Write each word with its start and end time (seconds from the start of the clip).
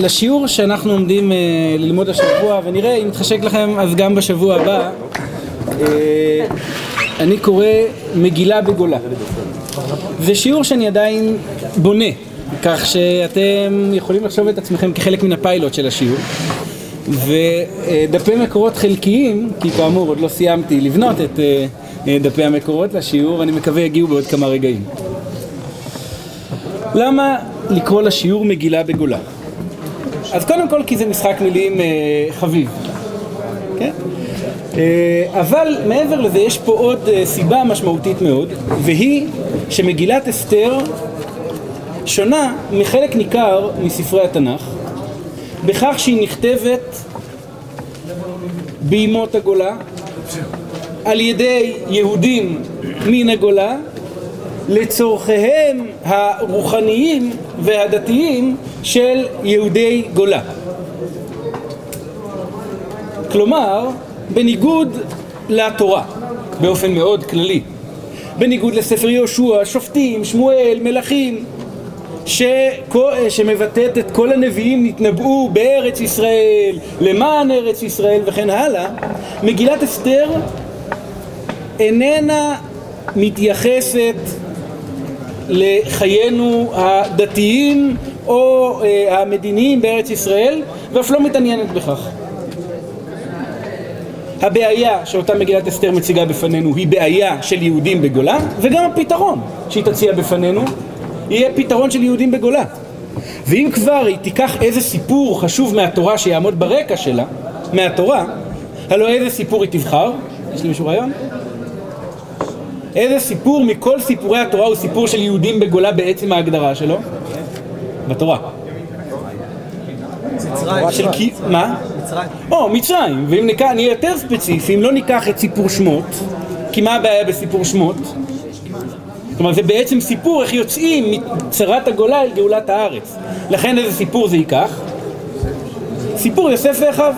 לשיעור 0.00 0.46
שאנחנו 0.46 0.92
עומדים 0.92 1.32
אה, 1.32 1.36
ללמוד 1.78 2.08
השבוע, 2.08 2.60
ונראה 2.64 2.94
אם 2.94 3.08
מתחשק 3.08 3.44
לכם 3.44 3.78
אז 3.78 3.94
גם 3.94 4.14
בשבוע 4.14 4.54
הבא, 4.54 4.90
אה, 5.80 6.46
אני 7.20 7.36
קורא 7.38 7.66
מגילה 8.14 8.60
בגולה. 8.60 8.98
זה 10.22 10.34
שיעור 10.34 10.64
שאני 10.64 10.86
עדיין 10.86 11.36
בונה, 11.76 12.04
כך 12.62 12.86
שאתם 12.86 13.90
יכולים 13.92 14.24
לחשוב 14.24 14.48
את 14.48 14.58
עצמכם 14.58 14.92
כחלק 14.92 15.22
מן 15.22 15.32
הפיילוט 15.32 15.74
של 15.74 15.86
השיעור. 15.86 16.18
ודפי 17.08 18.36
מקורות 18.36 18.76
חלקיים, 18.76 19.50
כי 19.60 19.70
כאמור 19.70 20.08
עוד 20.08 20.20
לא 20.20 20.28
סיימתי 20.28 20.80
לבנות 20.80 21.16
את 21.20 21.40
אה, 22.06 22.18
דפי 22.20 22.44
המקורות 22.44 22.94
לשיעור, 22.94 23.42
אני 23.42 23.52
מקווה 23.52 23.82
יגיעו 23.82 24.08
בעוד 24.08 24.26
כמה 24.26 24.46
רגעים. 24.46 24.84
למה 26.94 27.36
לקרוא 27.70 28.02
לשיעור 28.02 28.44
מגילה 28.44 28.82
בגולה? 28.82 29.18
אז 30.32 30.44
קודם 30.44 30.68
כל 30.68 30.82
כי 30.86 30.96
זה 30.96 31.06
משחק 31.06 31.36
מילים 31.40 31.80
אה, 31.80 32.26
חביב, 32.32 32.70
כן? 33.78 33.90
אה, 34.76 35.40
אבל 35.40 35.76
מעבר 35.86 36.20
לזה 36.20 36.38
יש 36.38 36.58
פה 36.58 36.72
עוד 36.72 37.08
אה, 37.08 37.26
סיבה 37.26 37.64
משמעותית 37.64 38.22
מאוד, 38.22 38.48
והיא 38.80 39.26
שמגילת 39.70 40.28
אסתר 40.28 40.78
שונה 42.06 42.54
מחלק 42.72 43.16
ניכר 43.16 43.70
מספרי 43.82 44.24
התנ"ך, 44.24 44.62
בכך 45.66 45.94
שהיא 45.98 46.22
נכתבת 46.22 46.96
בימות 48.80 49.34
הגולה, 49.34 49.76
על 51.04 51.20
ידי 51.20 51.72
יהודים 51.88 52.62
מן 53.06 53.28
הגולה, 53.28 53.76
לצורכיהם 54.68 55.86
הרוחניים 56.04 57.30
והדתיים 57.60 58.56
של 58.82 59.26
יהודי 59.44 60.04
גולה. 60.14 60.40
כלומר, 63.32 63.88
בניגוד 64.34 64.96
לתורה, 65.48 66.02
באופן 66.60 66.92
מאוד 66.92 67.24
כללי, 67.24 67.60
בניגוד 68.38 68.74
לספר 68.74 69.08
יהושע, 69.08 69.64
שופטים, 69.64 70.24
שמואל, 70.24 70.78
מלכים, 70.82 71.44
שמבטאת 73.28 73.98
את 73.98 74.10
כל 74.10 74.32
הנביאים 74.32 74.86
נתנבאו 74.86 75.48
בארץ 75.52 76.00
ישראל, 76.00 76.78
למען 77.00 77.50
ארץ 77.50 77.82
ישראל 77.82 78.20
וכן 78.24 78.50
הלאה, 78.50 78.88
מגילת 79.42 79.82
אסתר 79.82 80.30
איננה 81.80 82.56
מתייחסת 83.16 84.14
לחיינו 85.50 86.70
הדתיים 86.74 87.96
או 88.26 88.72
אה, 88.82 89.20
המדיניים 89.20 89.82
בארץ 89.82 90.10
ישראל 90.10 90.62
ואף 90.92 91.10
לא 91.10 91.20
מתעניינת 91.20 91.72
בכך. 91.72 92.08
הבעיה 94.42 95.06
שאותה 95.06 95.34
מגילת 95.34 95.68
אסתר 95.68 95.90
מציגה 95.90 96.24
בפנינו 96.24 96.76
היא 96.76 96.86
בעיה 96.86 97.42
של 97.42 97.62
יהודים 97.62 98.02
בגולה 98.02 98.38
וגם 98.60 98.84
הפתרון 98.84 99.40
שהיא 99.68 99.84
תציע 99.84 100.12
בפנינו 100.12 100.64
יהיה 101.30 101.50
פתרון 101.54 101.90
של 101.90 102.02
יהודים 102.02 102.30
בגולה 102.30 102.64
ואם 103.46 103.70
כבר 103.72 104.02
היא 104.06 104.16
תיקח 104.16 104.62
איזה 104.62 104.80
סיפור 104.80 105.40
חשוב 105.40 105.74
מהתורה 105.74 106.18
שיעמוד 106.18 106.58
ברקע 106.58 106.96
שלה 106.96 107.24
מהתורה 107.72 108.24
הלוא 108.90 109.08
איזה 109.08 109.30
סיפור 109.30 109.62
היא 109.62 109.70
תבחר? 109.70 110.12
יש 110.54 110.64
למישהו 110.64 110.86
רעיון? 110.86 111.12
איזה 112.96 113.20
סיפור 113.20 113.64
מכל 113.64 114.00
סיפורי 114.00 114.38
התורה 114.38 114.66
הוא 114.66 114.74
סיפור 114.74 115.06
של 115.06 115.18
יהודים 115.18 115.60
בגולה 115.60 115.92
בעצם 115.92 116.32
ההגדרה 116.32 116.74
שלו? 116.74 116.98
בתורה. 118.08 118.38
של 120.90 121.12
כי... 121.12 121.30
מה? 121.48 121.76
מצרים. 122.02 122.28
או, 122.50 122.68
מצרים. 122.68 123.24
ואם 123.28 123.46
ניקח, 123.46 123.66
נהיה 123.74 123.90
יותר 123.90 124.18
ספציפי, 124.18 124.74
אם 124.74 124.82
לא 124.82 124.92
ניקח 124.92 125.28
את 125.28 125.38
סיפור 125.38 125.68
שמות, 125.68 126.04
כי 126.72 126.80
מה 126.80 126.94
הבעיה 126.94 127.24
בסיפור 127.24 127.64
שמות? 127.64 127.96
כלומר 129.36 129.52
זה 129.52 129.62
בעצם 129.62 130.00
סיפור 130.00 130.42
איך 130.42 130.52
יוצאים 130.52 131.22
מצרת 131.46 131.88
הגולה 131.88 132.22
אל 132.22 132.30
גאולת 132.34 132.70
הארץ. 132.70 133.16
לכן 133.50 133.78
איזה 133.78 133.96
סיפור 133.96 134.28
זה 134.28 134.36
ייקח? 134.36 134.80
סיפור 136.16 136.50
יוסף 136.50 136.78
ואחיו. 136.80 137.14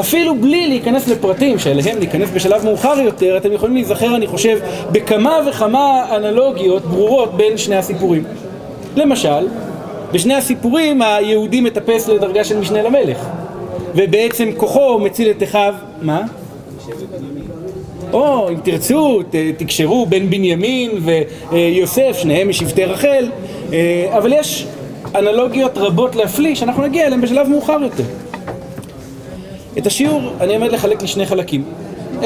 אפילו 0.00 0.34
בלי 0.34 0.66
להיכנס 0.66 1.08
לפרטים 1.08 1.58
שאליהם 1.58 1.98
ניכנס 1.98 2.30
בשלב 2.34 2.64
מאוחר 2.64 2.94
יותר, 3.04 3.36
אתם 3.36 3.52
יכולים 3.52 3.74
להיזכר, 3.74 4.16
אני 4.16 4.26
חושב, 4.26 4.58
בכמה 4.92 5.38
וכמה 5.48 6.16
אנלוגיות 6.16 6.84
ברורות 6.84 7.36
בין 7.36 7.58
שני 7.58 7.76
הסיפורים. 7.76 8.24
למשל, 8.96 9.48
בשני 10.12 10.34
הסיפורים 10.34 11.02
היהודי 11.02 11.60
מטפס 11.60 12.08
לדרגה 12.08 12.44
של 12.44 12.58
משנה 12.58 12.82
למלך, 12.82 13.18
ובעצם 13.94 14.50
כוחו 14.56 14.98
מציל 14.98 15.30
את 15.30 15.42
אחיו, 15.42 15.74
מה? 16.02 16.22
או 18.12 18.48
אם 18.48 18.56
תרצו, 18.64 19.20
תקשרו 19.56 20.06
בין 20.06 20.30
בנימין 20.30 20.90
ויוסף, 21.50 22.16
שניהם 22.18 22.48
משבטי 22.48 22.84
רחל, 22.84 23.28
אה, 23.72 24.06
אבל 24.16 24.32
יש 24.32 24.66
אנלוגיות 25.14 25.78
רבות 25.78 26.16
להפליא 26.16 26.54
שאנחנו 26.54 26.82
נגיע 26.82 27.06
אליהן 27.06 27.20
בשלב 27.20 27.48
מאוחר 27.48 27.78
יותר. 27.82 28.04
את 29.78 29.86
השיעור 29.86 30.20
אני 30.40 30.54
עומד 30.54 30.72
לחלק 30.72 31.02
לשני 31.02 31.26
חלקים. 31.26 31.64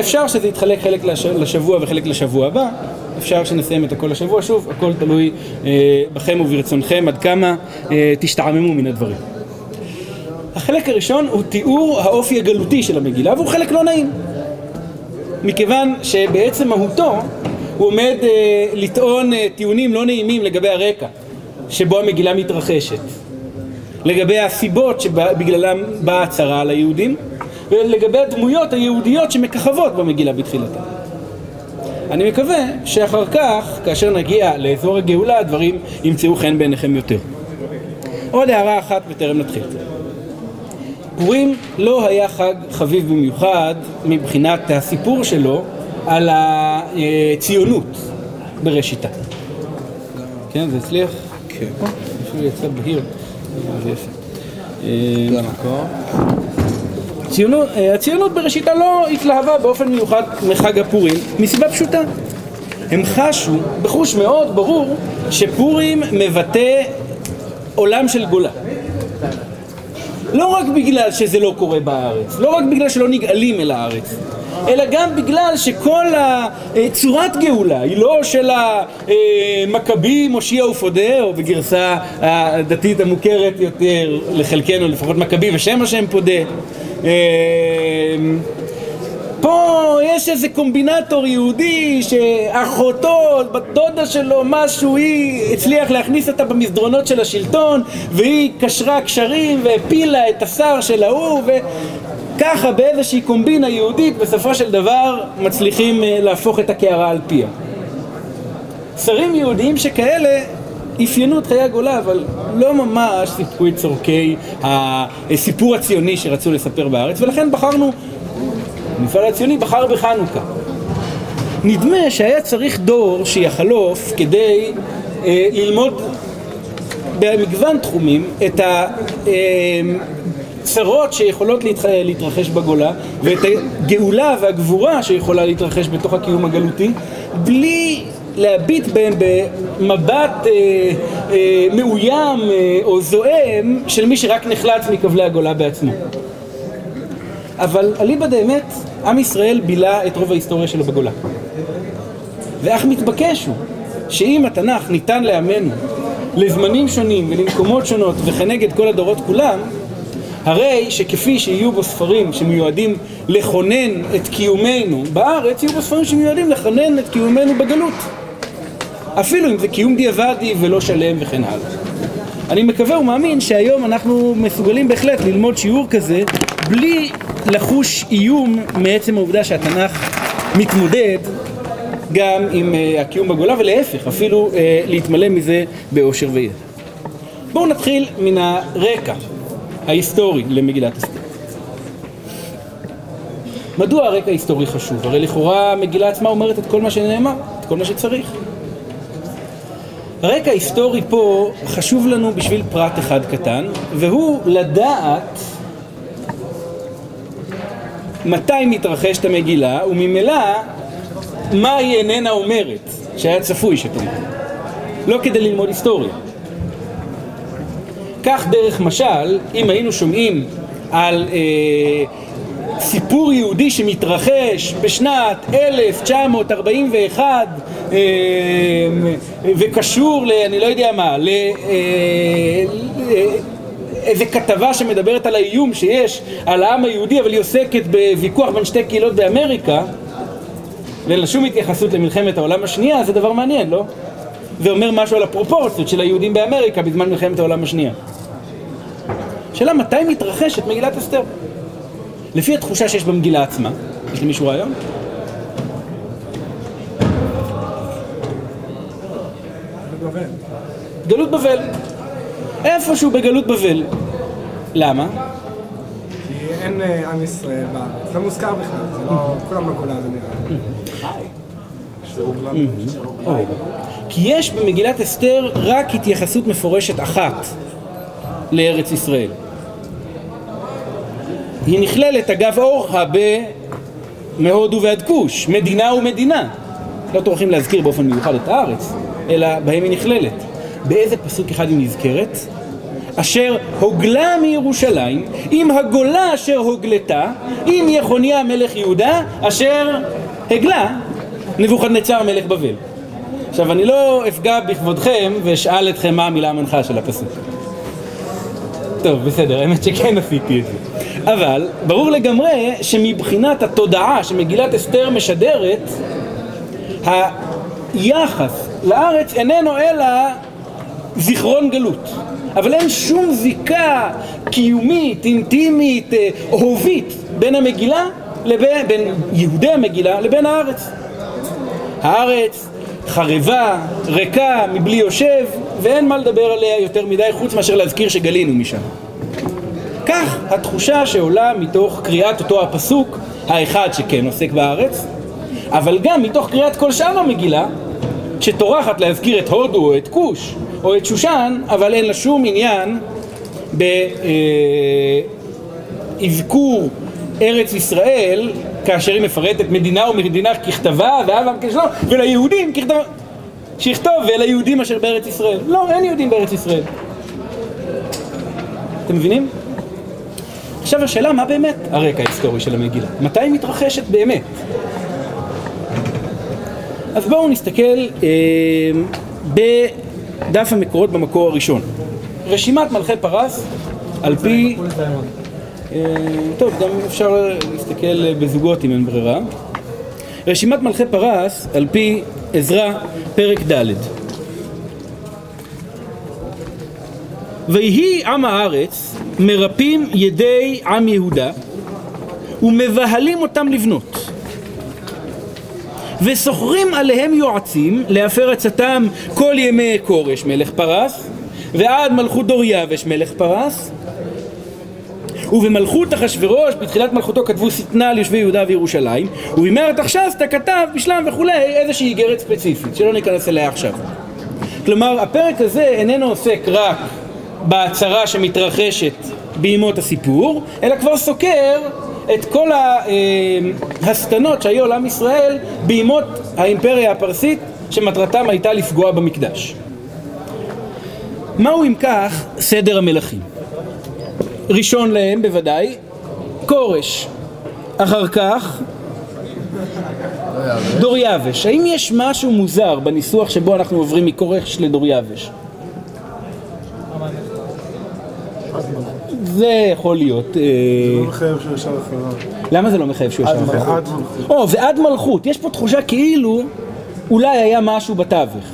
אפשר 0.00 0.26
שזה 0.26 0.48
יתחלק 0.48 0.80
חלק 0.80 1.04
לשבוע 1.38 1.78
וחלק 1.82 2.06
לשבוע 2.06 2.46
הבא, 2.46 2.68
אפשר 3.18 3.44
שנסיים 3.44 3.84
את 3.84 3.92
הכל 3.92 4.06
לשבוע, 4.06 4.42
שוב, 4.42 4.70
הכל 4.70 4.92
תלוי 4.98 5.30
אה, 5.64 6.02
בכם 6.12 6.40
וברצונכם 6.40 7.04
עד 7.08 7.18
כמה 7.18 7.56
אה, 7.90 8.14
תשתעממו 8.20 8.74
מן 8.74 8.86
הדברים. 8.86 9.16
החלק 10.54 10.88
הראשון 10.88 11.26
הוא 11.26 11.42
תיאור 11.42 12.00
האופי 12.00 12.38
הגלותי 12.38 12.82
של 12.82 12.96
המגילה, 12.96 13.34
והוא 13.34 13.46
חלק 13.46 13.72
לא 13.72 13.84
נעים. 13.84 14.10
מכיוון 15.44 15.94
שבעצם 16.02 16.68
מהותו 16.68 17.12
הוא 17.78 17.86
עומד 17.86 18.16
אה, 18.22 18.66
לטעון 18.74 19.32
אה, 19.32 19.46
טיעונים 19.54 19.94
לא 19.94 20.06
נעימים 20.06 20.42
לגבי 20.42 20.68
הרקע 20.68 21.06
שבו 21.68 21.98
המגילה 21.98 22.34
מתרחשת, 22.34 23.00
לגבי 24.06 24.38
הסיבות 24.38 25.00
שבגללם 25.00 25.78
באה 26.04 26.22
הצהרה 26.22 26.60
על 26.60 26.70
היהודים, 26.70 27.16
ולגבי 27.70 28.18
הדמויות 28.18 28.72
היהודיות 28.72 29.32
שמככבות 29.32 29.96
במגילה 29.96 30.32
בתחילתה. 30.32 30.80
אני 32.10 32.30
מקווה 32.30 32.64
שאחר 32.84 33.26
כך, 33.26 33.78
כאשר 33.84 34.10
נגיע 34.10 34.58
לאזור 34.58 34.96
הגאולה, 34.96 35.38
הדברים 35.38 35.78
ימצאו 36.04 36.36
חן 36.36 36.58
בעיניכם 36.58 36.96
יותר. 36.96 37.18
עוד 38.30 38.50
הערה 38.50 38.78
אחת 38.78 39.02
בטרם 39.10 39.38
נתחיל. 39.38 39.62
פורים 41.18 41.56
לא 41.78 42.06
היה 42.06 42.28
חג 42.28 42.54
חביב 42.70 43.08
במיוחד 43.08 43.74
מבחינת 44.04 44.70
הסיפור 44.70 45.24
שלו 45.24 45.62
על 46.06 46.28
הציונות 46.32 47.96
בראשיתה. 48.62 49.08
כן, 50.52 50.70
זה 50.70 50.76
הצליח? 50.76 51.10
כן. 51.48 51.66
אפילו 52.28 52.44
יצא 52.44 52.68
בהיר. 52.68 53.00
זה 53.82 53.90
יפה. 53.90 54.10
הציונות, 57.26 57.68
אה, 57.76 57.94
הציונות 57.94 58.32
בראשיתה 58.34 58.74
לא 58.74 59.08
התלהבה 59.08 59.58
באופן 59.58 59.88
מיוחד 59.88 60.22
מחג 60.48 60.78
הפורים 60.78 61.14
מסיבה 61.38 61.68
פשוטה. 61.68 62.00
הם 62.90 63.02
חשו 63.04 63.52
בחוש 63.82 64.14
מאוד 64.14 64.56
ברור 64.56 64.96
שפורים 65.30 66.02
מבטא 66.12 66.82
עולם 67.74 68.08
של 68.08 68.24
גולה. 68.26 68.50
לא 70.32 70.46
רק 70.46 70.66
בגלל 70.74 71.10
שזה 71.10 71.40
לא 71.40 71.54
קורה 71.58 71.80
בארץ, 71.80 72.38
לא 72.38 72.50
רק 72.50 72.64
בגלל 72.70 72.88
שלא 72.88 73.08
נגאלים 73.08 73.60
אל 73.60 73.70
הארץ 73.70 74.16
אלא 74.68 74.84
גם 74.90 75.16
בגלל 75.16 75.52
שכל 75.56 76.06
צורת 76.92 77.36
גאולה 77.36 77.80
היא 77.80 77.96
לא 77.96 78.18
של 78.22 78.50
המכבים, 78.50 80.32
מושיע 80.32 80.66
ופודה, 80.66 81.20
או 81.22 81.32
בגרסה 81.34 81.96
הדתית 82.20 83.00
המוכרת 83.00 83.54
יותר 83.60 84.18
לחלקנו, 84.32 84.88
לפחות 84.88 85.16
מכבי 85.16 85.50
ושם 85.54 85.82
השם 85.82 86.04
פודה 86.10 86.32
אמ, 87.04 88.38
פה 89.40 89.98
יש 90.02 90.28
איזה 90.28 90.48
קומבינטור 90.48 91.26
יהודי 91.26 92.02
שאחותו, 92.02 93.38
בת 93.52 93.62
דודה 93.72 94.06
שלו, 94.06 94.42
משהו, 94.44 94.96
היא 94.96 95.52
הצליח 95.52 95.90
להכניס 95.90 96.28
אותה 96.28 96.44
במסדרונות 96.44 97.06
של 97.06 97.20
השלטון 97.20 97.82
והיא 98.10 98.50
קשרה 98.60 99.00
קשרים 99.00 99.60
והפילה 99.62 100.28
את 100.28 100.42
השר 100.42 100.80
של 100.80 101.02
ההוא 101.02 101.42
וככה 102.36 102.72
באיזושהי 102.72 103.20
קומבינה 103.20 103.68
יהודית 103.68 104.18
בסופו 104.18 104.54
של 104.54 104.70
דבר 104.70 105.22
מצליחים 105.40 106.04
אה, 106.04 106.18
להפוך 106.20 106.60
את 106.60 106.70
הקערה 106.70 107.10
על 107.10 107.18
פיה. 107.26 107.46
שרים 109.04 109.34
יהודיים 109.34 109.76
שכאלה 109.76 110.40
אפיינו 111.04 111.38
את 111.38 111.46
חיי 111.46 111.60
הגולה, 111.60 111.98
אבל 111.98 112.24
לא 112.54 112.74
ממש 112.74 113.28
סיפקו 113.28 113.66
את 113.66 113.76
צורכי 113.76 114.36
הסיפור 114.62 115.74
הציוני 115.74 116.16
שרצו 116.16 116.52
לספר 116.52 116.88
בארץ, 116.88 117.20
ולכן 117.20 117.50
בחרנו, 117.50 117.92
המפעל 118.98 119.24
הציוני 119.24 119.58
בחר 119.58 119.86
בחנוכה. 119.86 120.40
נדמה 121.64 122.10
שהיה 122.10 122.40
צריך 122.40 122.80
דור 122.80 123.24
שיחלוף 123.24 124.12
כדי 124.16 124.72
אה, 125.24 125.48
ללמוד 125.52 126.02
במגוון 127.18 127.78
תחומים 127.78 128.24
את 128.46 128.60
הצרות 130.66 131.12
שיכולות 131.12 131.64
להתרחש 131.84 132.48
בגולה 132.48 132.92
ואת 133.22 133.38
הגאולה 133.84 134.36
והגבורה 134.40 135.02
שיכולה 135.02 135.44
להתרחש 135.44 135.88
בתוך 135.88 136.12
הקיום 136.12 136.44
הגלותי 136.44 136.90
בלי 137.44 138.04
להביט 138.36 138.86
בהם 138.86 139.14
במבט 139.18 140.46
אה, 140.46 140.50
אה, 141.30 141.66
מאוים 141.72 142.40
אה, 142.50 142.78
או 142.84 143.00
זועם 143.00 143.82
של 143.86 144.06
מי 144.06 144.16
שרק 144.16 144.46
נחלץ 144.46 144.88
מכבלי 144.92 145.22
הגולה 145.22 145.54
בעצמו. 145.54 145.92
אבל 147.58 147.94
אליבא 148.00 148.26
דאמת, 148.26 148.72
עם 149.04 149.18
ישראל 149.18 149.60
בילה 149.66 150.06
את 150.06 150.16
רוב 150.16 150.30
ההיסטוריה 150.30 150.68
שלו 150.68 150.84
בגולה. 150.84 151.10
ואך 152.62 152.84
מתבקש 152.84 153.46
הוא 153.46 153.54
שאם 154.08 154.46
התנ"ך 154.46 154.90
ניתן 154.90 155.24
לעמנו 155.24 155.70
לזמנים 156.36 156.88
שונים 156.88 157.30
ולמקומות 157.30 157.86
שונות 157.86 158.14
וכנגד 158.24 158.72
כל 158.72 158.88
הדורות 158.88 159.18
כולם, 159.26 159.58
הרי 160.46 160.86
שכפי 160.90 161.38
שיהיו 161.38 161.72
בו 161.72 161.82
ספרים 161.82 162.32
שמיועדים 162.32 162.96
לכונן 163.28 164.14
את 164.14 164.28
קיומנו 164.28 165.04
בארץ, 165.12 165.62
יהיו 165.62 165.72
בו 165.72 165.82
ספרים 165.82 166.04
שמיועדים 166.04 166.50
לכונן 166.50 166.98
את 166.98 167.08
קיומנו 167.08 167.54
בגלות. 167.54 167.94
אפילו 169.20 169.50
אם 169.50 169.58
זה 169.58 169.68
קיום 169.68 169.96
דיעבדי 169.96 170.54
ולא 170.60 170.80
שלם 170.80 171.16
וכן 171.20 171.44
הלאה. 171.44 171.70
אני 172.50 172.62
מקווה 172.62 172.98
ומאמין 172.98 173.40
שהיום 173.40 173.84
אנחנו 173.84 174.34
מסוגלים 174.34 174.88
בהחלט 174.88 175.20
ללמוד 175.20 175.58
שיעור 175.58 175.86
כזה 175.90 176.22
בלי 176.70 177.08
לחוש 177.46 178.04
איום 178.10 178.58
מעצם 178.74 179.16
העובדה 179.16 179.44
שהתנ"ך 179.44 180.16
מתמודד 180.56 181.18
גם 182.12 182.42
עם 182.52 182.74
uh, 182.74 183.00
הקיום 183.00 183.28
בגולה 183.28 183.54
ולהפך, 183.58 184.06
אפילו 184.06 184.50
uh, 184.52 184.54
להתמלא 184.90 185.28
מזה 185.28 185.64
באושר 185.92 186.28
וידע. 186.32 186.54
בואו 187.52 187.66
נתחיל 187.66 188.06
מן 188.18 188.38
הרקע 188.38 189.14
ההיסטורי 189.86 190.44
למגילת 190.48 190.96
אסתר. 190.96 191.20
מדוע 193.78 194.06
הרקע 194.06 194.26
ההיסטורי 194.26 194.66
חשוב? 194.66 195.06
הרי 195.06 195.20
לכאורה 195.20 195.72
המגילה 195.72 196.08
עצמה 196.08 196.28
אומרת 196.28 196.58
את 196.58 196.66
כל 196.66 196.80
מה 196.80 196.90
שנאמר, 196.90 197.34
את 197.60 197.64
כל 197.64 197.76
מה 197.76 197.84
שצריך. 197.84 198.32
הרקע 200.22 200.50
ההיסטורי 200.50 201.02
פה 201.08 201.50
חשוב 201.66 202.06
לנו 202.06 202.32
בשביל 202.32 202.62
פרט 202.72 202.98
אחד 202.98 203.20
קטן, 203.24 203.66
והוא 203.94 204.40
לדעת 204.46 205.38
מתי 208.24 208.66
מתרחשת 208.66 209.24
המגילה, 209.24 209.80
וממילא 209.90 210.40
מה 211.52 211.76
היא 211.76 211.96
איננה 211.96 212.30
אומרת, 212.30 212.90
שהיה 213.16 213.40
צפוי 213.40 213.76
שתאמר. 213.76 214.10
לא 215.06 215.18
כדי 215.22 215.40
ללמוד 215.40 215.68
היסטוריה. 215.68 216.25
כך 218.26 218.46
דרך 218.50 218.80
משל, 218.80 219.38
אם 219.54 219.70
היינו 219.70 219.92
שומעים 219.92 220.44
על 220.90 221.26
אה, 221.32 222.04
סיפור 222.80 223.32
יהודי 223.32 223.70
שמתרחש 223.70 224.74
בשנת 224.80 225.36
1941 225.54 227.48
אה, 227.92 227.98
וקשור 229.56 230.26
ל... 230.26 230.32
אני 230.46 230.60
לא 230.60 230.66
יודע 230.66 230.92
מה, 230.92 231.18
ל... 231.18 231.28
אה, 231.28 232.64
איזה 234.02 234.26
כתבה 234.26 234.74
שמדברת 234.74 235.26
על 235.26 235.34
האיום 235.34 235.74
שיש 235.74 236.22
על 236.46 236.62
העם 236.62 236.84
היהודי 236.84 237.20
אבל 237.20 237.30
היא 237.30 237.40
עוסקת 237.40 237.82
בוויכוח 237.86 238.50
בין 238.50 238.64
שתי 238.64 238.84
קהילות 238.84 239.14
באמריקה 239.14 239.82
ואין 241.06 241.20
לה 241.20 241.26
שום 241.26 241.44
התייחסות 241.44 241.92
למלחמת 241.92 242.38
העולם 242.38 242.64
השנייה 242.64 243.04
זה 243.04 243.12
דבר 243.12 243.32
מעניין, 243.32 243.70
לא? 243.70 243.84
ואומר 244.60 244.90
משהו 244.90 245.16
על 245.16 245.22
הפרופורציות 245.22 245.88
של 245.88 246.00
היהודים 246.00 246.34
באמריקה 246.34 246.82
בזמן 246.82 247.10
מלחמת 247.10 247.38
העולם 247.38 247.62
השנייה 247.62 247.92
שאלה 249.56 249.72
מתי 249.72 250.04
מתרחשת 250.08 250.66
מגילת 250.66 250.96
אסתר? 250.96 251.22
לפי 252.34 252.54
התחושה 252.54 252.88
שיש 252.88 253.04
במגילה 253.04 253.42
עצמה, 253.42 253.70
יש 254.12 254.22
למישהו 254.22 254.46
רעיון? 254.46 254.74
גלות 261.06 261.30
בבל. 261.30 261.58
איפשהו 262.64 263.10
בגלות 263.10 263.46
בבל. 263.46 263.82
למה? 264.74 265.06
כי 266.28 266.34
אין 266.62 266.82
אה, 266.82 267.10
עם 267.10 267.22
ישראל 267.22 267.64
בארץ. 267.72 268.12
זה 268.12 268.18
מוזכר 268.18 268.54
בכלל, 268.54 268.86
זה 268.92 269.04
לא... 269.10 269.34
כולם 269.48 269.68
לא 269.68 269.74
כולה 269.78 269.94
זה 270.02 270.08
נראה. 270.08 271.10
כי 274.08 274.20
יש 274.24 274.50
במגילת 274.50 275.00
אסתר 275.00 275.50
רק 275.54 275.94
התייחסות 275.94 276.46
מפורשת 276.46 277.00
אחת 277.00 277.46
לארץ 278.52 278.92
ישראל. 278.92 279.30
היא 281.66 281.80
נכללת 281.80 282.30
אגב 282.30 282.58
אורחה 282.58 283.04
מהודו 284.38 284.82
ועד 284.82 285.02
כוש, 285.02 285.48
מדינה 285.48 285.94
ומדינה. 285.94 286.48
לא 287.14 287.20
טורחים 287.20 287.50
להזכיר 287.50 287.80
באופן 287.80 288.06
מיוחד 288.06 288.34
את 288.34 288.48
הארץ, 288.48 288.92
אלא 289.30 289.58
בהם 289.64 289.82
היא 289.82 289.92
נכללת. 289.92 290.44
באיזה 290.84 291.16
פסוק 291.16 291.50
אחד 291.50 291.68
היא 291.68 291.78
נזכרת? 291.78 292.38
אשר 293.16 293.56
הוגלה 293.80 294.36
מירושלים, 294.42 295.24
עם 295.50 295.70
הגולה 295.70 296.34
אשר 296.34 296.56
הוגלתה, 296.56 297.32
עם 297.66 297.88
יחוניה 297.88 298.42
מלך 298.42 298.76
יהודה, 298.76 299.22
אשר 299.40 299.96
הגלה 300.50 300.96
נבוכדנצר 301.58 302.22
מלך 302.22 302.46
בבל. 302.46 302.74
עכשיו 303.50 303.72
אני 303.72 303.84
לא 303.84 304.28
אפגע 304.28 304.60
בכבודכם 304.60 305.32
ואשאל 305.44 305.88
אתכם 305.88 306.14
מה 306.14 306.26
המילה 306.26 306.50
המנחה 306.50 306.84
של 306.84 306.98
הפסוק. 306.98 307.28
טוב, 309.02 309.24
בסדר, 309.24 309.60
האמת 309.60 309.84
שכן 309.84 310.18
עשיתי 310.18 310.60
את 310.60 310.64
זה. 310.64 311.05
אבל 311.26 311.68
ברור 311.86 312.10
לגמרי 312.10 312.74
שמבחינת 312.82 313.62
התודעה 313.62 314.24
שמגילת 314.24 314.74
אסתר 314.74 315.10
משדרת, 315.10 315.90
היחס 317.94 318.68
לארץ 318.84 319.34
איננו 319.34 319.78
אלא 319.78 320.04
זיכרון 321.16 321.70
גלות. 321.70 322.10
אבל 322.56 322.74
אין 322.74 322.88
שום 322.88 323.30
זיקה 323.32 324.10
קיומית, 324.50 325.24
אינטימית, 325.24 326.14
אה, 326.14 326.28
אהובית 326.52 327.14
בין 327.38 327.54
המגילה 327.54 328.06
לבין, 328.44 328.86
בין 328.88 329.14
יהודי 329.32 329.70
המגילה 329.70 330.20
לבין 330.20 330.46
הארץ. 330.46 330.90
הארץ 332.02 332.68
חרבה, 333.08 333.78
ריקה, 334.06 334.66
מבלי 334.72 334.96
יושב, 334.96 335.44
ואין 335.80 336.08
מה 336.08 336.18
לדבר 336.18 336.44
עליה 336.52 336.78
יותר 336.80 337.06
מדי 337.06 337.32
חוץ 337.32 337.54
מאשר 337.54 337.74
להזכיר 337.74 338.08
שגלינו 338.08 338.54
משם. 338.54 339.05
כך 340.06 340.36
התחושה 340.50 341.06
שעולה 341.06 341.52
מתוך 341.58 342.00
קריאת 342.04 342.40
אותו 342.40 342.62
הפסוק, 342.62 343.18
האחד 343.48 343.88
שכן 343.92 344.26
עוסק 344.26 344.52
בארץ, 344.52 345.06
אבל 345.70 345.98
גם 346.02 346.22
מתוך 346.22 346.50
קריאת 346.50 346.76
כל 346.76 346.92
שאר 346.92 347.18
המגילה, 347.18 347.66
שטורחת 348.40 349.00
להזכיר 349.00 349.38
את 349.38 349.48
הודו 349.48 349.78
או 349.78 349.96
את 349.96 350.08
כוש 350.08 350.54
או 350.84 350.96
את 350.96 351.06
שושן, 351.06 351.62
אבל 351.68 351.94
אין 351.94 352.04
לה 352.04 352.14
שום 352.14 352.44
עניין 352.46 352.98
באזכור 356.20 356.88
ארץ 357.42 357.72
ישראל 357.72 358.52
כאשר 358.84 359.12
היא 359.12 359.22
מפרטת 359.22 359.70
מדינה 359.70 360.10
ומדינה 360.10 360.54
ככתבה 360.54 361.20
ואבם 361.26 361.56
כשלום 361.60 361.84
וליהודים 362.08 362.72
ככתבה 362.72 362.94
שיכתוב 363.78 364.12
וליהודים 364.28 364.80
אשר 364.80 364.98
בארץ 364.98 365.26
ישראל 365.26 365.58
לא, 365.66 365.90
אין 365.90 366.04
יהודים 366.04 366.30
בארץ 366.30 366.52
ישראל 366.52 366.82
אתם 369.06 369.16
מבינים? 369.16 369.48
עכשיו 370.86 371.04
השאלה 371.04 371.32
מה 371.32 371.44
באמת 371.44 371.74
הרקע 371.90 372.22
ההיסטורי 372.22 372.60
של 372.60 372.74
המגילה 372.74 373.06
מתי 373.20 373.40
היא 373.40 373.52
מתרחשת 373.52 374.02
באמת? 374.10 374.42
אז 377.14 377.28
בואו 377.28 377.48
נסתכל 377.48 378.06
אה, 378.22 378.90
בדף 379.54 380.72
המקורות 380.72 381.10
במקור 381.10 381.48
הראשון 381.50 381.80
רשימת 382.46 382.92
מלכי 382.92 383.12
פרס 383.20 383.64
על 384.22 384.36
פי 384.36 384.76
אה, 385.92 386.00
טוב, 386.58 386.74
גם 386.80 386.88
אפשר 387.06 387.48
להסתכל 387.72 388.34
בזוגות 388.34 388.84
אם 388.84 388.90
אין 388.90 389.06
ברירה. 389.06 389.38
רשימת 390.46 390.82
מלכי 390.82 391.04
פרס 391.10 391.68
על 391.74 391.86
פי 391.92 392.22
עזרא 392.54 392.92
פרק 393.34 393.58
ד' 393.60 394.15
ויהי 397.68 398.24
עם 398.24 398.44
הארץ 398.44 399.16
מרפים 399.38 400.08
ידי 400.14 400.80
עם 400.86 401.08
יהודה 401.08 401.50
ומבהלים 402.62 403.38
אותם 403.42 403.68
לבנות. 403.68 404.30
וסוחרים 406.22 406.94
עליהם 406.94 407.34
יועצים 407.34 408.04
להפר 408.08 408.50
עצתם 408.50 409.06
כל 409.34 409.54
ימי 409.58 409.98
כורש 410.04 410.44
מלך 410.44 410.70
פרס 410.70 411.28
ועד 411.72 412.12
מלכות 412.12 412.46
דוריאבש 412.46 413.06
מלך 413.06 413.32
פרס. 413.36 413.90
ובמלכות 415.52 416.14
אחשורוש 416.14 416.74
בתחילת 416.74 417.12
מלכותו 417.12 417.44
כתבו 417.44 417.70
שטנה 417.70 418.10
על 418.10 418.18
יושבי 418.18 418.38
יהודה 418.38 418.64
וירושלים 418.68 419.26
ובימי 419.56 419.80
ארתחשסתא 419.80 420.46
כתב 420.50 420.86
בשלם 420.94 421.24
וכולי 421.28 421.52
איזושהי 421.52 422.08
איגרת 422.08 422.38
ספציפית 422.38 422.96
שלא 422.96 423.12
ניכנס 423.12 423.48
אליה 423.48 423.68
עכשיו. 423.68 423.92
כלומר, 424.84 425.20
הפרק 425.20 425.60
הזה 425.60 425.82
איננו 425.82 426.28
עוסק 426.28 426.58
רק 426.66 426.96
בהצהרה 427.68 428.26
שמתרחשת 428.26 429.12
בימות 429.60 429.98
הסיפור, 429.98 430.62
אלא 430.82 430.96
כבר 430.96 431.16
סוקר 431.16 431.78
את 432.34 432.44
כל 432.44 432.70
ההסתנות 434.02 434.62
שהיו 434.62 434.84
על 434.84 434.92
עם 434.92 435.06
ישראל 435.06 435.58
בימות 435.86 436.24
האימפריה 436.56 437.12
הפרסית 437.12 437.58
שמטרתם 437.90 438.48
הייתה 438.48 438.72
לפגוע 438.72 439.10
במקדש. 439.10 439.74
מהו 441.58 441.84
אם 441.84 441.94
כך 442.00 442.44
סדר 442.58 442.98
המלכים? 442.98 443.40
ראשון 444.70 445.10
להם 445.10 445.42
בוודאי, 445.42 445.94
כורש. 446.66 447.26
אחר 447.98 448.28
כך 448.28 448.80
דוריווש. 451.00 451.66
האם 451.66 451.84
יש 451.86 452.12
משהו 452.16 452.50
מוזר 452.50 452.98
בניסוח 453.00 453.50
שבו 453.50 453.74
אנחנו 453.74 453.98
עוברים 453.98 454.26
מכורש 454.26 454.76
לדוריווש? 454.80 455.50
זה 459.44 459.88
יכול 459.92 460.16
להיות. 460.16 460.56
אה, 460.56 460.62
זה 461.12 461.20
לא 461.20 461.28
מחייב 461.28 461.58
שהוא 461.60 461.74
ישר 461.74 461.90
אחריו. 462.06 462.32
למה 462.72 462.90
זה 462.90 462.98
לא 462.98 463.06
מחייב 463.06 463.30
שהוא 463.30 463.46
ישר 463.46 463.64
אחריו? 463.64 463.92
עד 463.92 464.08
מלכות. 464.08 464.50
או, 464.50 464.68
ועד 464.68 465.00
מלכות. 465.00 465.46
יש 465.46 465.58
פה 465.58 465.70
תחושה 465.70 466.02
כאילו 466.02 466.62
אולי 467.30 467.58
היה 467.58 467.80
משהו 467.80 468.14
בתווך. 468.14 468.64